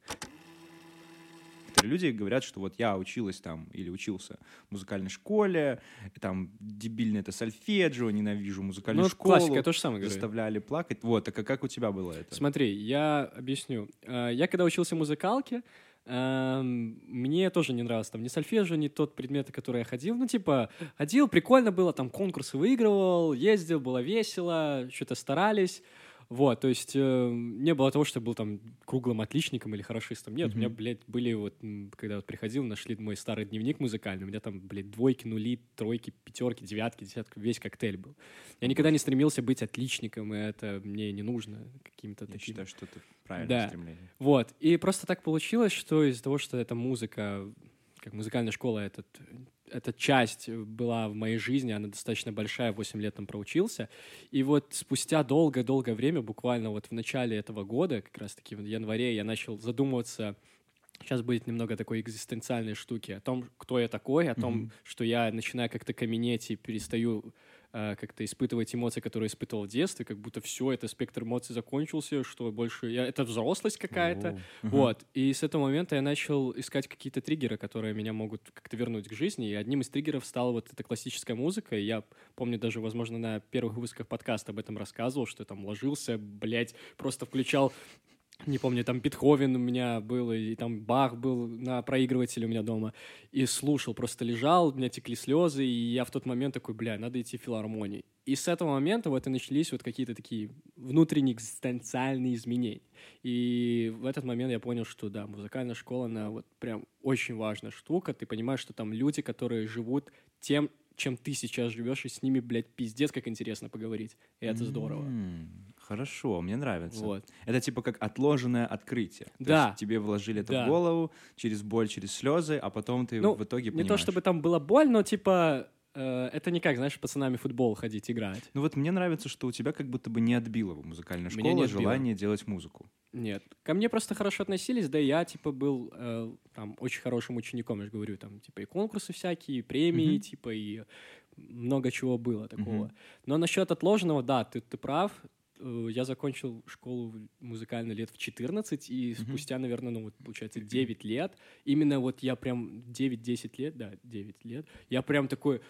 [1.77, 5.79] Некоторые люди говорят, что вот я училась там или учился в музыкальной школе,
[6.19, 9.35] там дебильно это сольфеджио, ненавижу музыкальную Ну, школу.
[9.35, 10.11] классика, я то же самое говорю.
[10.11, 10.97] заставляли плакать.
[11.03, 12.33] Вот, так а как у тебя было это?
[12.33, 13.89] Смотри, я объясню.
[14.03, 15.61] Э, Я когда учился в музыкалке,
[16.05, 20.15] эм, мне тоже не нравился там ни сольфеджио, ни тот предмет, который я ходил.
[20.15, 25.83] Ну, типа, ходил, прикольно было, там конкурсы выигрывал, ездил, было весело, что-то старались.
[26.29, 30.35] Вот, то есть э, не было того, что я был там круглым отличником или хорошистом.
[30.35, 31.55] Нет, у меня, блядь, были вот,
[31.95, 36.13] когда вот приходил, нашли мой старый дневник музыкальный, у меня там, блядь, двойки, нули, тройки,
[36.25, 38.15] пятерки, девятки, десятки, весь коктейль был.
[38.59, 42.45] Я никогда не стремился быть отличником, и это мне не нужно каким-то Я таким.
[42.45, 43.67] считаю, что это правильное Да.
[43.69, 44.11] стремление.
[44.19, 44.53] Вот.
[44.59, 47.49] И просто так получилось, что из-за того, что эта музыка,
[47.99, 49.07] как музыкальная школа, этот,
[49.71, 53.89] эта часть была в моей жизни, она достаточно большая, 8 лет там проучился.
[54.31, 59.15] И вот спустя долгое-долгое время, буквально вот в начале этого года, как раз-таки в январе,
[59.15, 60.35] я начал задумываться,
[61.01, 64.71] сейчас будет немного такой экзистенциальной штуки, о том, кто я такой, о том, Мгм.
[64.83, 67.33] что я начинаю как-то каменеть и перестаю
[67.71, 72.51] как-то испытывать эмоции, которые испытывал в детстве, как будто все, это спектр эмоций закончился, что
[72.51, 72.89] больше...
[72.89, 74.41] Я, это взрослость какая-то.
[74.63, 75.05] Вот.
[75.13, 79.13] И с этого момента я начал искать какие-то триггеры, которые меня могут как-то вернуть к
[79.13, 79.49] жизни.
[79.49, 81.75] И одним из триггеров стала вот эта классическая музыка.
[81.77, 82.03] И я
[82.35, 86.73] помню даже, возможно, на первых выпусках подкаста об этом рассказывал, что я там ложился, блядь,
[86.97, 87.73] просто включал
[88.45, 92.63] не помню, там Бетховен у меня был, и там Бах был на проигрывателе у меня
[92.63, 92.93] дома,
[93.31, 96.97] и слушал, просто лежал, у меня текли слезы, и я в тот момент такой, бля,
[96.97, 98.03] надо идти в филармонию.
[98.25, 102.81] И с этого момента вот и начались вот какие-то такие внутренние экзистенциальные изменения.
[103.23, 107.71] И в этот момент я понял, что да, музыкальная школа, она вот прям очень важная
[107.71, 108.13] штука.
[108.13, 110.11] Ты понимаешь, что там люди, которые живут
[110.41, 114.17] тем, чем ты сейчас живешь, и с ними, блядь, пиздец, как интересно поговорить.
[114.41, 115.09] И это здорово.
[115.87, 117.03] Хорошо, мне нравится.
[117.03, 117.23] Вот.
[117.45, 119.27] Это типа как отложенное открытие.
[119.37, 119.67] То Да.
[119.67, 120.65] есть тебе вложили это Да.
[120.65, 123.87] в голову через боль, через слезы, а потом ты Ну, в итоге Не понимаешь.
[123.87, 125.67] то чтобы там было боль, но типа
[125.99, 128.43] э, это не как, знаешь, пацанами футбол ходить играть.
[128.53, 131.53] Ну вот мне нравится, что у тебя как будто бы не отбила в музыкальной школе
[131.55, 131.81] не отбило.
[131.81, 132.85] желание делать музыку.
[133.13, 133.43] Нет.
[133.63, 137.79] Ко мне просто хорошо относились, да и я, типа, был э, там очень хорошим учеником,
[137.79, 140.19] я же говорю, там, типа, и конкурсы всякие, и премии, Мгм.
[140.21, 140.83] типа, и
[141.37, 142.85] много чего было такого.
[142.85, 142.91] Мгм.
[143.25, 145.11] Но насчет отложенного, да, ты, ты прав.
[145.59, 149.27] Э, Я закончил школу музыкальную лет в 14, и Мгм.
[149.27, 154.43] спустя, наверное, ну вот, получается, 9 лет, именно вот я прям 9-10 лет, да, 9
[154.45, 155.61] лет, я прям такой,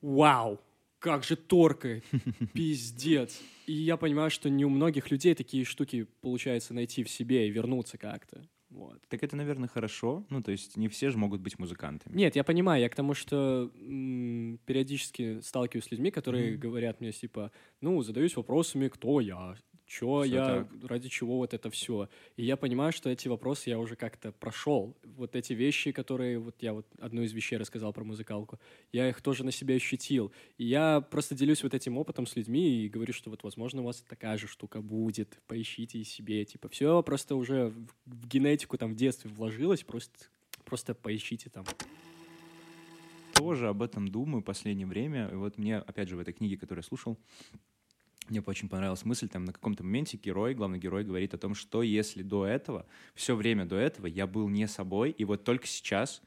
[0.00, 0.60] вау,
[0.98, 2.04] как же торкает,
[2.54, 3.40] пиздец.
[3.66, 7.50] И я понимаю, что не у многих людей такие штуки получается найти в себе и
[7.50, 8.46] вернуться как-то.
[8.74, 9.00] Вот.
[9.08, 10.24] Так это, наверное, хорошо.
[10.30, 12.16] Ну, то есть не все же могут быть музыкантами.
[12.16, 16.60] Нет, я понимаю, я к тому, что м, периодически сталкиваюсь с людьми, которые Мгм.
[16.60, 19.56] говорят мне, типа, ну, задаюсь вопросами, кто я,
[19.94, 22.08] чё Всё я, ради чего вот это все.
[22.36, 24.96] И я понимаю, что эти вопросы я уже как-то прошел.
[25.16, 28.58] Вот эти вещи, которые, вот я вот одну из вещей рассказал про музыкалку,
[28.92, 30.32] я их тоже на себе ощутил.
[30.58, 33.84] И я просто делюсь вот этим опытом с людьми и говорю, что вот, возможно, у
[33.84, 38.76] вас такая же штука будет, поищите и себе, типа, все просто уже в, в генетику
[38.76, 40.26] там в детстве вложилось, просто,
[40.64, 41.64] просто поищите там.
[43.34, 45.28] Тоже об этом думаю в последнее время.
[45.32, 47.18] И вот мне, опять же, в этой книге, которую я слушал,
[48.28, 51.82] мне очень понравилась мысль, там на каком-то моменте герой, главный герой говорит о том, что
[51.82, 56.22] если до этого, все время до этого я был не собой, и вот только сейчас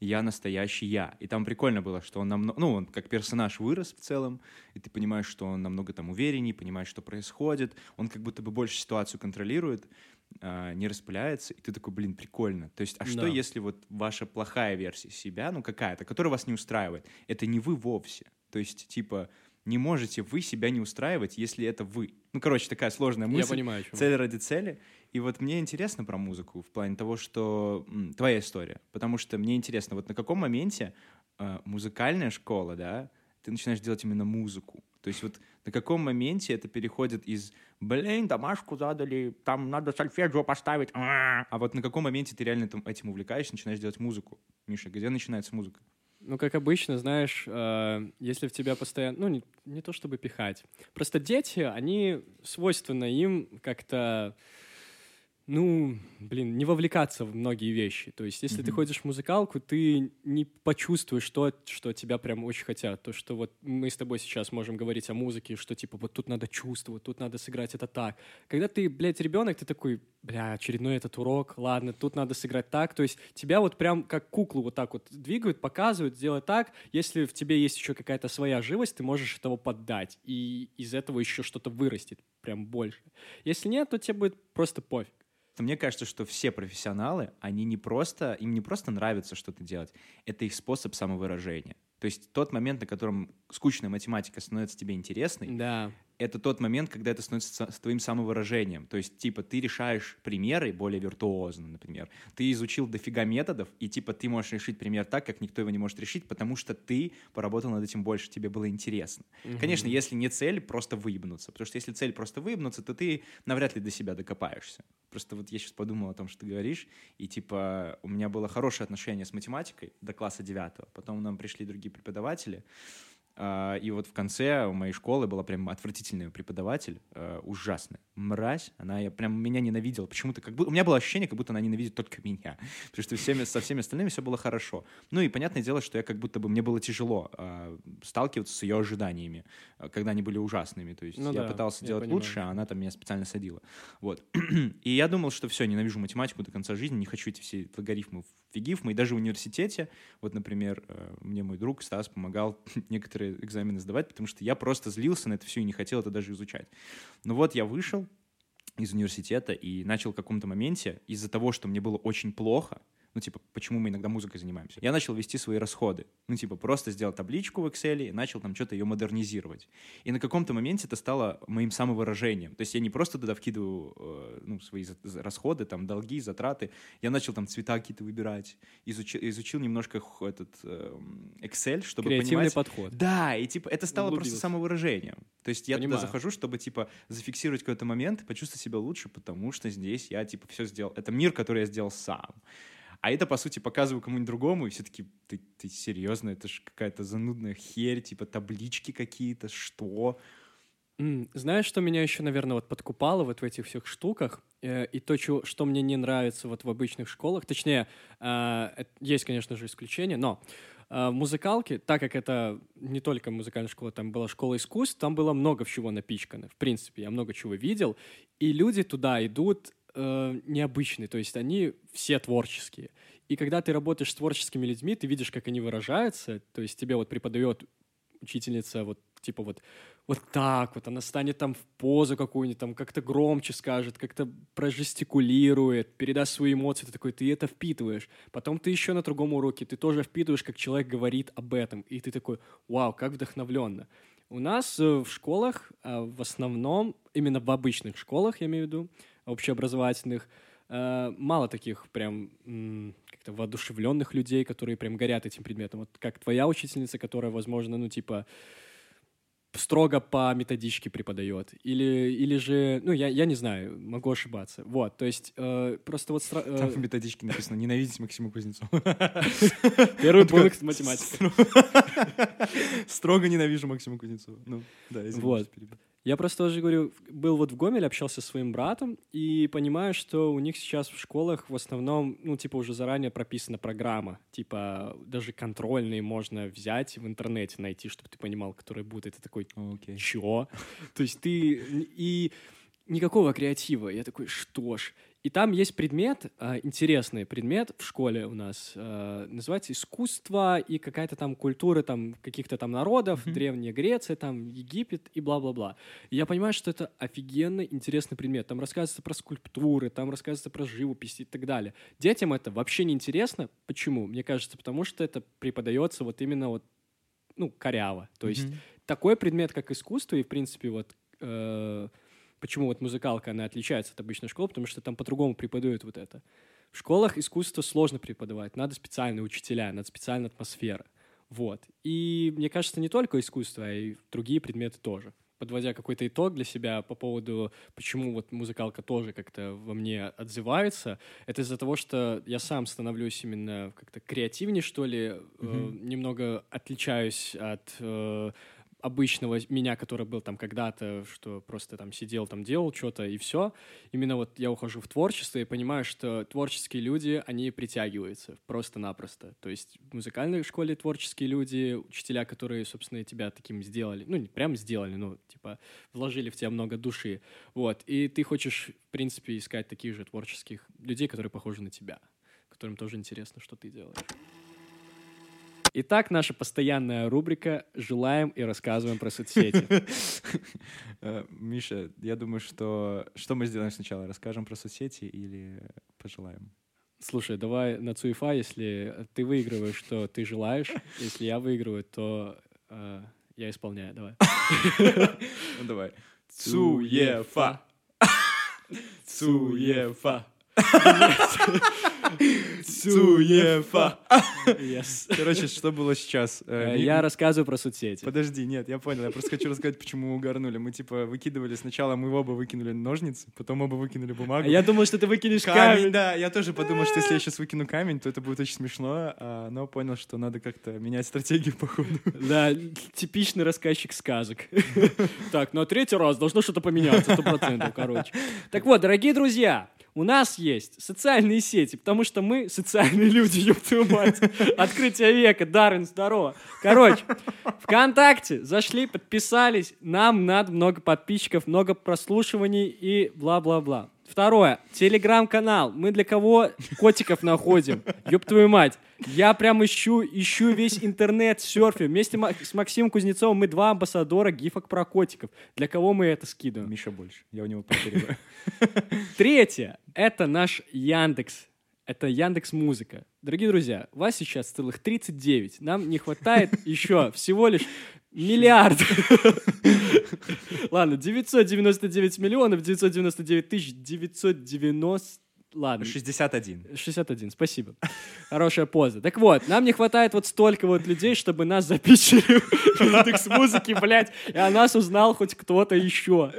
[0.00, 1.16] я настоящий я.
[1.20, 4.40] И там прикольно было, что он намного, ну, он как персонаж вырос в целом,
[4.74, 8.50] и ты понимаешь, что он намного там увереннее, понимаешь, что происходит, он как будто бы
[8.50, 9.86] больше ситуацию контролирует,
[10.40, 12.70] а, не распыляется, и ты такой, блин, прикольно.
[12.70, 13.26] То есть, а что Да.
[13.28, 17.76] если вот ваша плохая версия себя, ну какая-то, которая вас не устраивает, это не вы
[17.76, 18.26] вовсе.
[18.50, 19.28] То есть, типа,
[19.64, 22.14] не можете вы себя не устраивать, если это вы.
[22.32, 23.40] Ну, короче, такая сложная мысль.
[23.40, 23.98] Я понимаю, о чём.
[23.98, 24.80] Цель ради цели.
[25.12, 28.80] И вот мне интересно про музыку в плане того, что м, твоя история.
[28.92, 30.94] Потому что мне интересно, вот на каком моменте
[31.38, 33.10] э, музыкальная школа, да,
[33.42, 34.82] ты начинаешь делать именно музыку.
[35.00, 40.44] То есть вот на каком моменте это переходит из «блин, домашку задали, там надо сольфеджио
[40.44, 44.38] поставить», а а вот на каком моменте ты реально этим увлекаешься, начинаешь делать музыку?
[44.68, 45.80] Миша, где начинается музыка?
[46.24, 49.18] Ну, как обычно, знаешь, э, если в тебя постоянно...
[49.18, 50.64] Ну, не, не то чтобы пихать.
[50.94, 54.36] Просто дети, они свойственно им как-то
[55.46, 58.12] ну, блин, не вовлекаться в многие вещи.
[58.12, 62.64] То есть, если ты ходишь в музыкалку, ты не почувствуешь то, что тебя прям очень
[62.64, 63.02] хотят.
[63.02, 66.28] То, что вот мы с тобой сейчас можем говорить о музыке, что типа вот тут
[66.28, 68.16] надо чувствовать, тут надо сыграть это так.
[68.46, 72.94] Когда ты, блядь, ребенок, ты такой, бля, очередной этот урок, ладно, тут надо сыграть так.
[72.94, 76.72] То есть тебя вот прям как куклу вот так вот двигают, показывают, делают так.
[76.92, 80.18] Если в тебе есть еще какая-то своя живость, ты можешь этого поддать.
[80.24, 83.00] И из этого еще что-то вырастет прям больше.
[83.44, 85.21] Если нет, то тебе будет просто пофиг.
[85.58, 89.92] Мне кажется, что все профессионалы, они не просто, им не просто нравится что-то делать,
[90.24, 91.76] это их способ самовыражения.
[91.98, 95.92] То есть тот момент, на котором скучная математика становится тебе интересной, Да.
[96.22, 98.86] Это тот момент, когда это становится твоим самовыражением.
[98.86, 102.08] То есть, типа, ты решаешь примеры более виртуозно, например.
[102.34, 105.78] Ты изучил дофига методов, и, типа, ты можешь решить пример так, как никто его не
[105.78, 109.24] может решить, потому что ты поработал над этим больше, тебе было интересно.
[109.60, 111.52] Конечно, если не цель, просто выебнуться.
[111.52, 114.84] Потому что если цель просто выебнуться, то ты навряд ли до себя докопаешься.
[115.10, 116.86] Просто вот я сейчас подумал о том, что ты говоришь,
[117.18, 120.88] и, типа, у меня было хорошее отношение с математикой до класса девятого.
[120.94, 122.64] Потом нам пришли другие преподаватели,
[123.36, 128.00] И вот в конце у моей школы была прям отвратительный преподаватель, э, ужасная.
[128.14, 130.06] Мразь, она я прям меня ненавидела.
[130.06, 130.68] Почему-то как будто...
[130.68, 132.58] У меня было ощущение, как будто она ненавидит только меня.
[132.90, 134.84] Потому что всеми, со всеми остальными все было хорошо.
[135.10, 136.48] Ну и понятное дело, что я как будто бы...
[136.48, 139.44] Мне было тяжело э, сталкиваться с ее ожиданиями,
[139.92, 140.92] когда они были ужасными.
[140.92, 142.22] То есть Ну я да, пытался я делать понимаю.
[142.22, 143.62] лучше, а она там меня специально садила.
[144.00, 144.22] Вот.
[144.82, 148.24] И я думал, что все, ненавижу математику до конца жизни, не хочу эти все логарифмы
[148.52, 148.92] фигифмы.
[148.92, 149.88] И даже в университете,
[150.20, 154.90] вот, например, э, мне мой друг Стас помогал некоторые экзамены сдавать, потому что я просто
[154.90, 156.68] злился на это все и не хотел это даже изучать.
[157.24, 158.06] Ну вот я вышел
[158.78, 162.80] из университета и начал в каком-то моменте из-за того, что мне было очень плохо,
[163.14, 164.78] ну, типа, почему мы иногда музыкой занимаемся.
[164.82, 166.06] Я начал вести свои расходы.
[166.28, 169.68] Ну, типа, просто сделал табличку в Excel и начал там что-то ее модернизировать.
[170.04, 172.54] И на каком-то моменте это стало моим самовыражением.
[172.54, 174.84] То есть я не просто туда вкидываю э, ну, свои
[175.14, 176.70] расходы, там, долги, затраты.
[177.02, 178.56] Я начал там цвета какие-то выбирать.
[178.86, 182.54] Изучил, изучил немножко этот эм, Excel, чтобы Креативный понимать...
[182.54, 182.92] подход.
[182.92, 184.40] Да, и типа это стало просто Углубился.
[184.40, 185.18] самовыражением.
[185.42, 185.98] То есть я Понимаю.
[185.98, 190.46] туда захожу, чтобы типа зафиксировать какой-то момент, почувствовать себя лучше, потому что здесь я типа
[190.48, 190.92] все сделал.
[190.96, 192.34] Это мир, который я сделал сам.
[193.02, 196.62] А это, по сути, показываю кому-нибудь другому, и все таки ты, ты серьезно, это же
[196.64, 200.20] какая-то занудная херь, типа таблички какие-то, что?
[201.34, 205.16] Знаешь, что меня еще, наверное, вот подкупало вот в этих всех штуках, э, и то,
[205.16, 207.88] чё- что мне не нравится вот в обычных школах, точнее,
[208.20, 210.40] э, есть, конечно же, исключения, но
[210.90, 215.14] э, в музыкалке, так как это не только музыкальная школа, там была школа искусств, там
[215.14, 216.48] было много всего напичкано.
[216.48, 217.96] В принципе, я много чего видел,
[218.38, 222.90] и люди туда идут э, необычные, то есть они все творческие.
[223.28, 226.96] И когда ты работаешь с творческими людьми, ты видишь, как они выражаются, то есть тебе
[226.96, 227.64] вот преподает
[228.20, 229.62] учительница вот типа вот
[230.08, 235.96] вот так вот, она станет там в позу какую-нибудь, там как-то громче скажет, как-то прожестикулирует,
[235.96, 238.08] передаст свои эмоции, ты такой, ты это впитываешь.
[238.32, 242.00] Потом ты еще на другом уроке, ты тоже впитываешь, как человек говорит об этом, и
[242.00, 243.86] ты такой, вау, как вдохновленно.
[244.28, 248.66] У нас э, в школах, э, в основном, именно в обычных школах, я имею в
[248.66, 248.88] виду,
[249.26, 250.28] общеобразовательных,
[250.68, 252.30] э, мало таких прям
[253.10, 255.80] как-то воодушевленных людей, которые прям горят этим предметом.
[255.80, 258.26] Вот как твоя учительница, которая, возможно, ну, типа,
[259.54, 261.52] строго по методичке преподает.
[261.62, 264.62] Или, или же, ну, я, я не знаю, могу ошибаться.
[264.64, 266.22] Вот, то есть э, просто вот...
[266.32, 268.70] э, Там в методичке написано «Ненавидеть Максима Кузнецова».
[270.00, 271.32] Первый пункт математика.
[272.88, 274.38] Строго ненавижу Максима Кузнецова.
[274.46, 275.50] Ну, да, извините, Вот.
[276.04, 280.32] Я просто тоже говорю, был вот в Гомеле, общался со своим братом, и понимаю, что
[280.32, 284.18] у них сейчас в школах в основном, ну, типа, уже заранее прописана программа.
[284.32, 289.06] Типа, даже контрольные можно взять в интернете, найти, чтобы ты понимал, который будет.
[289.06, 289.96] Это такой, Окей.
[289.96, 290.48] чё?
[290.94, 291.30] То есть ты...
[291.96, 292.32] И
[292.88, 293.88] никакого креатива.
[293.88, 294.92] Я такой, что ж.
[295.22, 300.78] И там есть предмет, а, интересный предмет в школе у нас, а, называется искусство и
[300.78, 305.76] какая-то там культура там каких-то там народов, Древняя Греция, там Египет и бла-бла-бла.
[306.10, 308.48] И я понимаю, что это офигенно интересный предмет.
[308.48, 311.72] Там рассказывается про скульптуры, там рассказывается про живопись и так далее.
[312.00, 313.48] Детям это вообще не интересно.
[313.66, 314.08] Почему?
[314.08, 316.64] Мне кажется, потому что это преподается вот именно вот,
[317.36, 318.08] ну, коряво.
[318.18, 318.56] То есть Мгм.
[318.86, 321.88] такой предмет, как искусство, и, в принципе, вот э,
[322.42, 326.22] почему вот музыкалка, она отличается от обычной школы, потому что там по-другому преподают вот это.
[326.72, 330.86] В школах искусство сложно преподавать, надо специальные учителя, надо специальная атмосфера.
[331.30, 331.64] Вот.
[331.84, 335.14] И мне кажется, не только искусство, а и другие предметы тоже.
[335.38, 341.00] Подводя какой-то итог для себя по поводу, почему вот музыкалка тоже как-то во мне отзывается,
[341.26, 345.78] это из-за того, что я сам становлюсь именно как-то креативнее, что ли, э, Мгм.
[345.82, 348.30] немного отличаюсь от э,
[348.82, 353.54] обычного меня, который был там когда-то, что просто там сидел, там делал что-то и все.
[353.92, 359.34] Именно вот я ухожу в творчество и понимаю, что творческие люди, они притягиваются просто-напросто.
[359.40, 364.28] То есть в музыкальной школе творческие люди, учителя, которые, собственно, тебя таким сделали, ну, не
[364.28, 365.58] прям сделали, но, типа,
[365.92, 367.20] вложили в тебя много души.
[367.54, 367.82] Вот.
[367.86, 372.00] И ты хочешь, в принципе, искать таких же творческих людей, которые похожи на тебя,
[372.50, 373.96] которым тоже интересно, что ты делаешь.
[375.74, 379.66] Итак, наша постоянная рубрика «Желаем и рассказываем про соцсети».
[381.04, 383.06] Э, Миша, я думаю, что...
[383.16, 384.06] Что мы сделаем сначала?
[384.06, 385.60] Расскажем про соцсети или
[385.98, 386.52] пожелаем?
[387.00, 390.70] Слушай, давай на Цуефа, если ты выигрываешь, то ты желаешь.
[391.00, 393.02] Если я выигрываю, то э,
[393.36, 393.94] я исполняю.
[393.94, 394.14] Давай.
[395.58, 395.92] Ну давай.
[396.28, 397.60] Цуефа.
[399.04, 400.24] Цуефа.
[402.64, 403.98] Цуефа.
[404.46, 405.14] Yes.
[405.16, 406.42] Короче, что было сейчас?
[406.46, 408.04] Э, Э, Я рассказываю про соцсети.
[408.04, 409.04] Подожди, нет, я понял.
[409.04, 410.58] Я просто хочу рассказать, почему мы угорнули.
[410.58, 414.46] Мы типа выкидывали сначала, мы оба выкинули ножницы, потом оба выкинули бумагу.
[414.46, 416.14] А Я думал, что ты выкинешь Камень, да.
[416.14, 419.50] Я тоже подумал, что если я сейчас выкину камень, то это будет очень смешно, а,
[419.50, 421.88] но понял, что надо как-то менять стратегию, походу.
[422.04, 422.52] Да,
[422.94, 424.38] типичный рассказчик сказок.
[425.30, 428.12] Так, на третий раз должно что-то поменяться, сто процентов, короче.
[428.50, 433.40] Так вот, дорогие друзья, у нас есть социальные сети, потому что мы социальные люди,
[433.70, 434.20] ёб мать.
[434.56, 436.34] Открытие века, Дарвин, здорово.
[436.62, 437.04] Короче,
[437.60, 443.90] ВКонтакте зашли, подписались, нам надо много подписчиков, много прослушиваний и бла-бла-бла.
[444.12, 444.58] Второе.
[444.72, 445.72] Телеграм-канал.
[445.72, 447.82] Мы для кого котиков находим?
[448.10, 448.78] Ёб твою мать.
[449.06, 451.86] Я прям ищу, ищу весь интернет, серфим.
[451.86, 455.30] Вместе с Максимом Кузнецовым мы два амбассадора гифок про котиков.
[455.56, 456.70] Для кого мы это скидываем?
[456.70, 457.22] Миша больше.
[457.32, 458.18] Я у него повторяю.
[459.16, 459.78] Третье.
[459.94, 461.46] Это наш Яндекс.
[461.84, 463.04] Это Яндекс Музыка.
[463.22, 465.60] Дорогие друзья, вас сейчас целых 39.
[465.60, 467.62] Нам не хватает еще всего лишь
[468.12, 468.78] миллиард.
[470.70, 475.20] Ладно, 999 миллионов 999 тысяч 990...
[475.54, 476.76] Ладно, 61.
[476.76, 477.74] 61, спасибо.
[478.30, 479.00] Хорошая поза.
[479.00, 483.76] Так вот, нам не хватает вот столько вот людей, чтобы нас запичили в Яндекс музыки,
[483.78, 486.32] блядь, и о нас узнал хоть кто-то еще.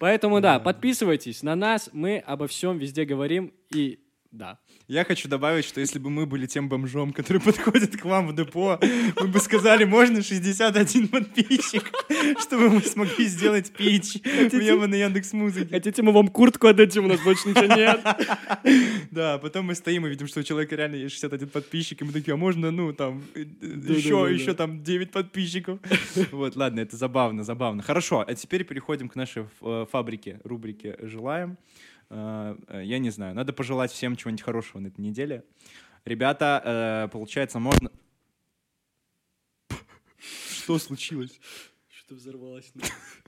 [0.00, 4.58] Поэтому да, подписывайтесь на нас, мы обо всем везде говорим и да.
[4.88, 8.34] Я хочу добавить, что если бы мы были тем бомжом, который подходит к вам в
[8.34, 8.80] депо,
[9.20, 11.92] мы бы сказали, можно 61 подписчик,
[12.40, 15.68] чтобы мы смогли сделать пич в на Яндекс Музыке.
[15.68, 18.00] Хотите, мы вам куртку отдадим, у нас больше ничего нет.
[19.10, 22.12] Да, потом мы стоим и видим, что у человека реально есть 61 подписчик, и мы
[22.12, 25.80] такие, а можно, ну, там, э, еще, еще там 9 подписчиков.
[26.30, 27.82] Вот, ладно, это забавно, забавно.
[27.82, 31.58] Хорошо, а теперь переходим к нашей э, фабрике, рубрике «Желаем».
[32.10, 35.44] Э, Я не знаю, надо пожелать всем чего-нибудь хорошего на этой неделе.
[36.04, 36.62] Ребята,
[37.06, 37.90] э, получается, можно...
[40.18, 41.40] Что случилось?
[41.88, 42.72] Что взорвалось?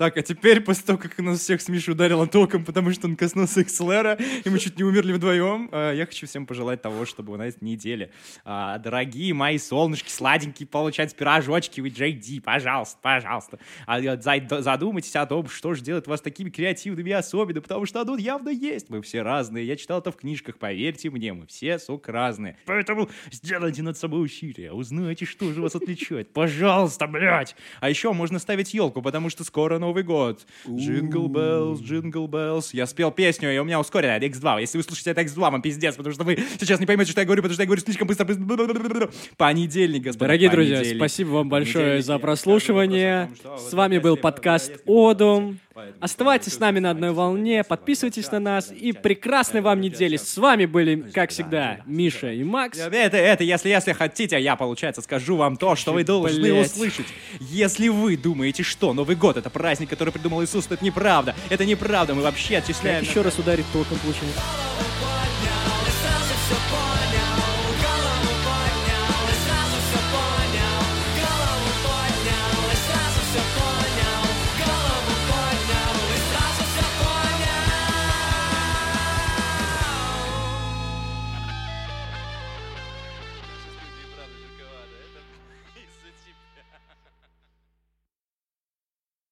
[0.00, 3.16] Так, а теперь, после того, как нас всех с Мишей ударило током, потому что он
[3.16, 7.36] коснулся XLR, и мы чуть не умерли вдвоем, э, я хочу всем пожелать того, чтобы
[7.36, 8.10] на этой неделе,
[8.42, 13.58] а, дорогие мои солнышки, сладенькие, получать пирожочки, вы Ди, пожалуйста, пожалуйста.
[13.84, 17.84] А, э, за- задумайтесь о том, что же делает вас такими креативными и особенными, потому
[17.84, 18.88] что оно явно есть.
[18.88, 22.56] Мы все разные, я читал это в книжках, поверьте мне, мы все, сука, разные.
[22.64, 26.32] Поэтому сделайте над собой усилия, узнайте, что же вас отличает.
[26.32, 27.54] Пожалуйста, блядь.
[27.80, 30.46] А еще можно ставить елку, потому что скоро Новый год.
[30.68, 32.72] Jingle Bells, Jingle Bells.
[32.72, 34.60] Я спел песню, и у меня ускорено X2.
[34.60, 37.24] Если вы слушаете это X2, вам пиздец, потому что вы сейчас не поймете, что я
[37.24, 38.24] говорю, потому что я говорю слишком быстро.
[38.24, 39.10] быстро.
[39.36, 40.26] Понедельник, господа.
[40.26, 43.32] Дорогие друзья, спасибо вам большое за прослушивание.
[43.58, 45.58] С вами был подкаст «Одум».
[46.00, 50.16] Оставайтесь с нами на одной волне, подписывайтесь на нас и прекрасной вам недели.
[50.16, 52.78] С вами были, как всегда, Миша и Макс.
[52.78, 57.06] Это, это, если, если хотите, я, получается, скажу вам то, что вы должны услышать.
[57.40, 61.34] Если вы думаете, что Новый год— это праздник, который придумал Иисус, то это неправда.
[61.48, 63.04] Это неправда, мы вообще отчисляем...
[63.04, 64.36] Еще раз ударить током получилось.